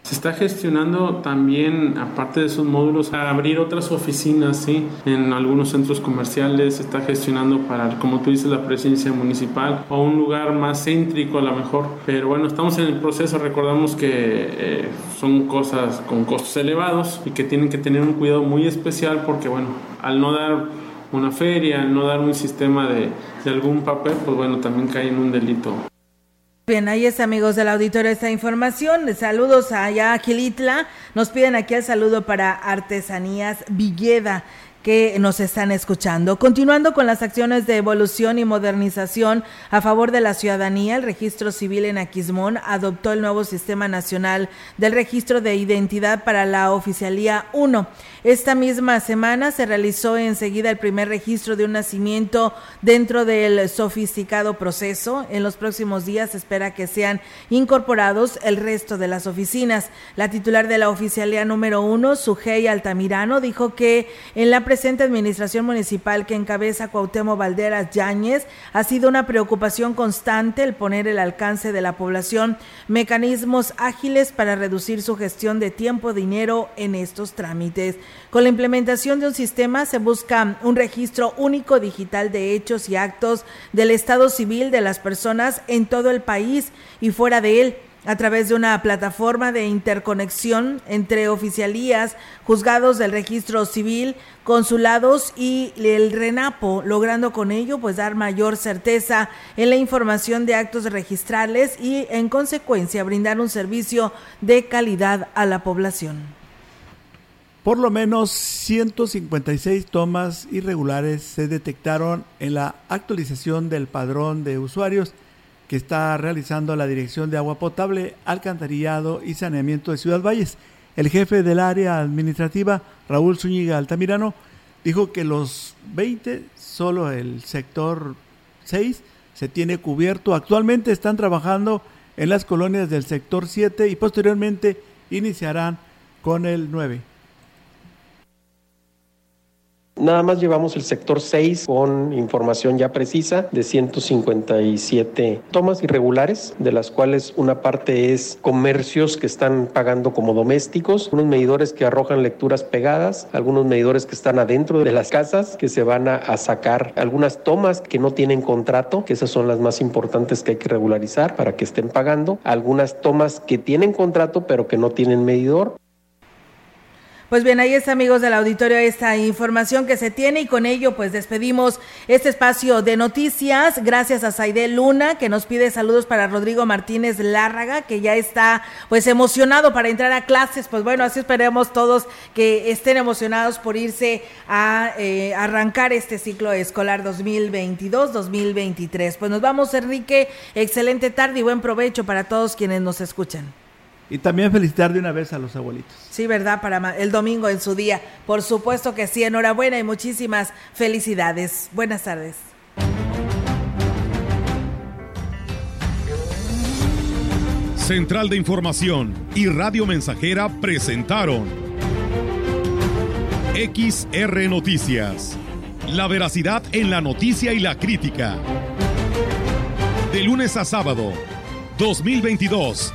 Se 0.04 0.14
está 0.14 0.34
gestionando 0.34 1.22
también, 1.22 1.96
aparte 1.96 2.40
de 2.40 2.46
esos 2.46 2.66
módulos, 2.66 3.14
a 3.14 3.30
abrir 3.30 3.58
otras 3.58 3.90
oficinas 3.90 4.58
¿sí? 4.58 4.86
en 5.06 5.32
algunos 5.32 5.70
centros 5.70 5.98
comerciales. 5.98 6.76
Se 6.76 6.82
está 6.82 7.00
gestionando 7.00 7.60
para, 7.60 7.98
como 7.98 8.20
tú 8.20 8.30
dices, 8.30 8.50
la 8.50 8.66
presencia 8.66 9.14
municipal 9.14 9.86
o 9.88 10.02
un 10.02 10.16
lugar 10.16 10.52
más 10.52 10.84
céntrico 10.84 11.38
a 11.38 11.40
lo 11.40 11.54
mejor. 11.54 11.86
Pero 12.04 12.28
bueno, 12.28 12.46
estamos 12.46 12.76
en 12.76 12.88
el 12.88 13.00
proceso. 13.00 13.38
Recordamos 13.38 13.96
que 13.96 14.10
eh, 14.12 14.88
son 15.18 15.46
cosas 15.46 16.02
con 16.02 16.26
costos 16.26 16.54
elevados 16.58 17.22
y 17.24 17.30
que 17.30 17.42
tienen 17.42 17.70
que 17.70 17.78
tener 17.78 18.02
un 18.02 18.12
cuidado 18.12 18.42
muy 18.42 18.66
especial 18.66 19.22
porque, 19.24 19.48
bueno, 19.48 19.68
al 20.02 20.20
no 20.20 20.32
dar 20.32 20.66
una 21.12 21.30
feria, 21.30 21.80
al 21.80 21.94
no 21.94 22.04
dar 22.04 22.20
un 22.20 22.34
sistema 22.34 22.90
de, 22.90 23.08
de 23.42 23.50
algún 23.50 23.80
papel, 23.80 24.12
pues 24.22 24.36
bueno, 24.36 24.58
también 24.58 24.86
cae 24.86 25.08
en 25.08 25.16
un 25.16 25.32
delito. 25.32 25.72
Bien, 26.66 26.88
ahí 26.88 27.04
es 27.04 27.20
amigos 27.20 27.56
del 27.56 27.68
auditorio 27.68 28.10
esta 28.10 28.30
información. 28.30 29.14
Saludos 29.14 29.70
allá 29.70 30.14
a 30.14 30.18
Gilitla. 30.18 30.88
Nos 31.14 31.28
piden 31.28 31.56
aquí 31.56 31.74
el 31.74 31.82
saludo 31.82 32.24
para 32.24 32.52
Artesanías 32.52 33.58
Villeda 33.68 34.44
que 34.84 35.16
nos 35.18 35.40
están 35.40 35.72
escuchando. 35.72 36.38
Continuando 36.38 36.92
con 36.92 37.06
las 37.06 37.22
acciones 37.22 37.66
de 37.66 37.78
evolución 37.78 38.38
y 38.38 38.44
modernización 38.44 39.42
a 39.70 39.80
favor 39.80 40.12
de 40.12 40.20
la 40.20 40.34
ciudadanía, 40.34 40.96
el 40.96 41.02
registro 41.02 41.52
civil 41.52 41.86
en 41.86 41.96
Aquismón 41.96 42.58
adoptó 42.64 43.12
el 43.12 43.22
nuevo 43.22 43.44
sistema 43.44 43.88
nacional 43.88 44.50
del 44.76 44.92
registro 44.92 45.40
de 45.40 45.56
identidad 45.56 46.22
para 46.22 46.44
la 46.44 46.70
oficialía 46.70 47.46
1. 47.54 47.86
Esta 48.24 48.54
misma 48.54 49.00
semana 49.00 49.52
se 49.52 49.64
realizó 49.64 50.18
enseguida 50.18 50.70
el 50.70 50.76
primer 50.76 51.08
registro 51.08 51.56
de 51.56 51.64
un 51.64 51.72
nacimiento 51.72 52.52
dentro 52.82 53.24
del 53.24 53.68
sofisticado 53.70 54.54
proceso. 54.54 55.26
En 55.30 55.42
los 55.42 55.56
próximos 55.56 56.04
días 56.04 56.32
se 56.32 56.36
espera 56.36 56.74
que 56.74 56.86
sean 56.86 57.22
incorporados 57.48 58.38
el 58.42 58.56
resto 58.58 58.98
de 58.98 59.08
las 59.08 59.26
oficinas. 59.26 59.88
La 60.16 60.28
titular 60.28 60.68
de 60.68 60.76
la 60.76 60.90
oficialía 60.90 61.46
número 61.46 61.80
1, 61.80 62.16
Sujei 62.16 62.66
Altamirano, 62.66 63.40
dijo 63.40 63.74
que 63.74 64.08
en 64.34 64.50
la 64.50 64.64
presente 64.74 65.04
administración 65.04 65.66
municipal 65.66 66.26
que 66.26 66.34
encabeza 66.34 66.88
Cuauhtémoc 66.88 67.38
Valderas 67.38 67.90
Yáñez, 67.92 68.44
ha 68.72 68.82
sido 68.82 69.08
una 69.08 69.24
preocupación 69.24 69.94
constante 69.94 70.64
el 70.64 70.74
poner 70.74 71.06
el 71.06 71.20
alcance 71.20 71.70
de 71.70 71.80
la 71.80 71.96
población 71.96 72.58
mecanismos 72.88 73.72
ágiles 73.76 74.32
para 74.32 74.56
reducir 74.56 75.00
su 75.00 75.14
gestión 75.14 75.60
de 75.60 75.70
tiempo, 75.70 76.12
dinero 76.12 76.70
en 76.76 76.96
estos 76.96 77.34
trámites. 77.34 77.98
Con 78.30 78.42
la 78.42 78.48
implementación 78.48 79.20
de 79.20 79.28
un 79.28 79.34
sistema 79.34 79.86
se 79.86 79.98
busca 79.98 80.58
un 80.64 80.74
registro 80.74 81.34
único 81.36 81.78
digital 81.78 82.32
de 82.32 82.56
hechos 82.56 82.88
y 82.88 82.96
actos 82.96 83.44
del 83.72 83.92
estado 83.92 84.28
civil 84.28 84.72
de 84.72 84.80
las 84.80 84.98
personas 84.98 85.62
en 85.68 85.86
todo 85.86 86.10
el 86.10 86.20
país 86.20 86.72
y 87.00 87.12
fuera 87.12 87.40
de 87.40 87.60
él 87.60 87.76
a 88.06 88.16
través 88.16 88.48
de 88.48 88.54
una 88.54 88.80
plataforma 88.82 89.52
de 89.52 89.66
interconexión 89.66 90.82
entre 90.86 91.28
oficialías, 91.28 92.16
juzgados 92.44 92.98
del 92.98 93.12
registro 93.12 93.64
civil, 93.64 94.16
consulados 94.44 95.32
y 95.36 95.72
el 95.76 96.12
RENAPO, 96.12 96.82
logrando 96.84 97.32
con 97.32 97.50
ello 97.50 97.78
pues 97.78 97.96
dar 97.96 98.14
mayor 98.14 98.56
certeza 98.56 99.30
en 99.56 99.70
la 99.70 99.76
información 99.76 100.46
de 100.46 100.54
actos 100.54 100.84
registrales 100.84 101.78
y 101.80 102.06
en 102.10 102.28
consecuencia 102.28 103.04
brindar 103.04 103.40
un 103.40 103.48
servicio 103.48 104.12
de 104.40 104.66
calidad 104.66 105.28
a 105.34 105.46
la 105.46 105.62
población. 105.64 106.22
Por 107.64 107.78
lo 107.78 107.90
menos 107.90 108.30
156 108.30 109.86
tomas 109.86 110.46
irregulares 110.52 111.22
se 111.22 111.48
detectaron 111.48 112.26
en 112.38 112.52
la 112.52 112.74
actualización 112.90 113.70
del 113.70 113.86
padrón 113.86 114.44
de 114.44 114.58
usuarios 114.58 115.14
que 115.68 115.76
está 115.76 116.16
realizando 116.16 116.76
la 116.76 116.86
Dirección 116.86 117.30
de 117.30 117.36
Agua 117.36 117.58
Potable, 117.58 118.14
Alcantarillado 118.24 119.22
y 119.24 119.34
Saneamiento 119.34 119.92
de 119.92 119.98
Ciudad 119.98 120.20
Valles. 120.20 120.56
El 120.96 121.08
jefe 121.08 121.42
del 121.42 121.58
área 121.58 121.98
administrativa, 121.98 122.82
Raúl 123.08 123.38
Zúñiga 123.38 123.78
Altamirano, 123.78 124.34
dijo 124.84 125.12
que 125.12 125.24
los 125.24 125.74
20, 125.94 126.44
solo 126.56 127.10
el 127.10 127.42
sector 127.42 128.14
6, 128.64 129.02
se 129.34 129.48
tiene 129.48 129.78
cubierto. 129.78 130.34
Actualmente 130.34 130.92
están 130.92 131.16
trabajando 131.16 131.82
en 132.16 132.28
las 132.28 132.44
colonias 132.44 132.90
del 132.90 133.04
sector 133.04 133.48
7 133.48 133.88
y 133.88 133.96
posteriormente 133.96 134.80
iniciarán 135.10 135.78
con 136.22 136.46
el 136.46 136.70
9. 136.70 137.13
Nada 139.96 140.24
más 140.24 140.40
llevamos 140.40 140.74
el 140.74 140.82
sector 140.82 141.20
6 141.20 141.66
con 141.66 142.12
información 142.12 142.78
ya 142.78 142.90
precisa 142.90 143.46
de 143.52 143.62
157 143.62 145.40
tomas 145.52 145.84
irregulares, 145.84 146.54
de 146.58 146.72
las 146.72 146.90
cuales 146.90 147.32
una 147.36 147.60
parte 147.60 148.12
es 148.12 148.36
comercios 148.42 149.16
que 149.16 149.26
están 149.26 149.68
pagando 149.72 150.12
como 150.12 150.34
domésticos, 150.34 151.10
unos 151.12 151.26
medidores 151.26 151.72
que 151.72 151.84
arrojan 151.84 152.24
lecturas 152.24 152.64
pegadas, 152.64 153.28
algunos 153.32 153.66
medidores 153.66 154.04
que 154.04 154.16
están 154.16 154.40
adentro 154.40 154.82
de 154.82 154.90
las 154.90 155.10
casas 155.10 155.56
que 155.56 155.68
se 155.68 155.84
van 155.84 156.08
a, 156.08 156.16
a 156.16 156.38
sacar, 156.38 156.92
algunas 156.96 157.44
tomas 157.44 157.80
que 157.80 158.00
no 158.00 158.12
tienen 158.12 158.42
contrato, 158.42 159.04
que 159.04 159.12
esas 159.12 159.30
son 159.30 159.46
las 159.46 159.60
más 159.60 159.80
importantes 159.80 160.42
que 160.42 160.52
hay 160.52 160.56
que 160.58 160.68
regularizar 160.68 161.36
para 161.36 161.54
que 161.54 161.62
estén 161.62 161.88
pagando, 161.88 162.40
algunas 162.42 163.00
tomas 163.00 163.38
que 163.38 163.58
tienen 163.58 163.92
contrato 163.92 164.44
pero 164.48 164.66
que 164.66 164.76
no 164.76 164.90
tienen 164.90 165.24
medidor. 165.24 165.76
Pues 167.30 167.42
bien, 167.42 167.58
ahí 167.58 167.72
está 167.72 167.92
amigos 167.92 168.20
del 168.20 168.34
auditorio 168.34 168.76
esta 168.76 169.16
información 169.16 169.86
que 169.86 169.96
se 169.96 170.10
tiene 170.10 170.42
y 170.42 170.46
con 170.46 170.66
ello 170.66 170.94
pues 170.94 171.10
despedimos 171.10 171.80
este 172.06 172.28
espacio 172.28 172.82
de 172.82 172.98
noticias. 172.98 173.82
Gracias 173.82 174.24
a 174.24 174.30
Saide 174.30 174.68
Luna 174.68 175.16
que 175.16 175.30
nos 175.30 175.46
pide 175.46 175.70
saludos 175.70 176.04
para 176.04 176.26
Rodrigo 176.26 176.66
Martínez 176.66 177.18
Lárraga 177.18 177.80
que 177.80 178.02
ya 178.02 178.14
está 178.14 178.62
pues 178.90 179.06
emocionado 179.06 179.72
para 179.72 179.88
entrar 179.88 180.12
a 180.12 180.26
clases. 180.26 180.68
Pues 180.68 180.84
bueno, 180.84 181.02
así 181.02 181.20
esperemos 181.20 181.72
todos 181.72 182.06
que 182.34 182.70
estén 182.70 182.98
emocionados 182.98 183.58
por 183.58 183.78
irse 183.78 184.22
a 184.46 184.92
eh, 184.98 185.34
arrancar 185.34 185.94
este 185.94 186.18
ciclo 186.18 186.52
escolar 186.52 187.02
2022-2023. 187.04 189.16
Pues 189.16 189.30
nos 189.30 189.40
vamos 189.40 189.72
Enrique, 189.72 190.28
excelente 190.54 191.08
tarde 191.08 191.40
y 191.40 191.42
buen 191.42 191.62
provecho 191.62 192.04
para 192.04 192.24
todos 192.24 192.54
quienes 192.54 192.82
nos 192.82 193.00
escuchan. 193.00 193.63
Y 194.10 194.18
también 194.18 194.52
felicitar 194.52 194.92
de 194.92 194.98
una 194.98 195.12
vez 195.12 195.32
a 195.32 195.38
los 195.38 195.56
abuelitos. 195.56 195.92
Sí, 196.10 196.26
¿verdad? 196.26 196.60
Para 196.60 196.96
el 196.96 197.10
domingo 197.10 197.48
en 197.48 197.60
su 197.60 197.74
día. 197.74 198.00
Por 198.26 198.42
supuesto 198.42 198.94
que 198.94 199.06
sí, 199.06 199.24
enhorabuena 199.24 199.78
y 199.78 199.82
muchísimas 199.82 200.52
felicidades. 200.74 201.70
Buenas 201.72 202.04
tardes. 202.04 202.36
Central 207.76 208.30
de 208.30 208.36
Información 208.36 209.12
y 209.34 209.46
Radio 209.46 209.84
Mensajera 209.84 210.48
presentaron 210.48 211.44
XR 213.54 214.48
Noticias. 214.48 215.36
La 215.88 216.08
veracidad 216.08 216.62
en 216.72 216.90
la 216.90 217.02
noticia 217.02 217.52
y 217.52 217.60
la 217.60 217.78
crítica. 217.78 218.38
De 220.12 220.22
lunes 220.22 220.56
a 220.56 220.64
sábado, 220.64 221.12
2022 221.78 222.94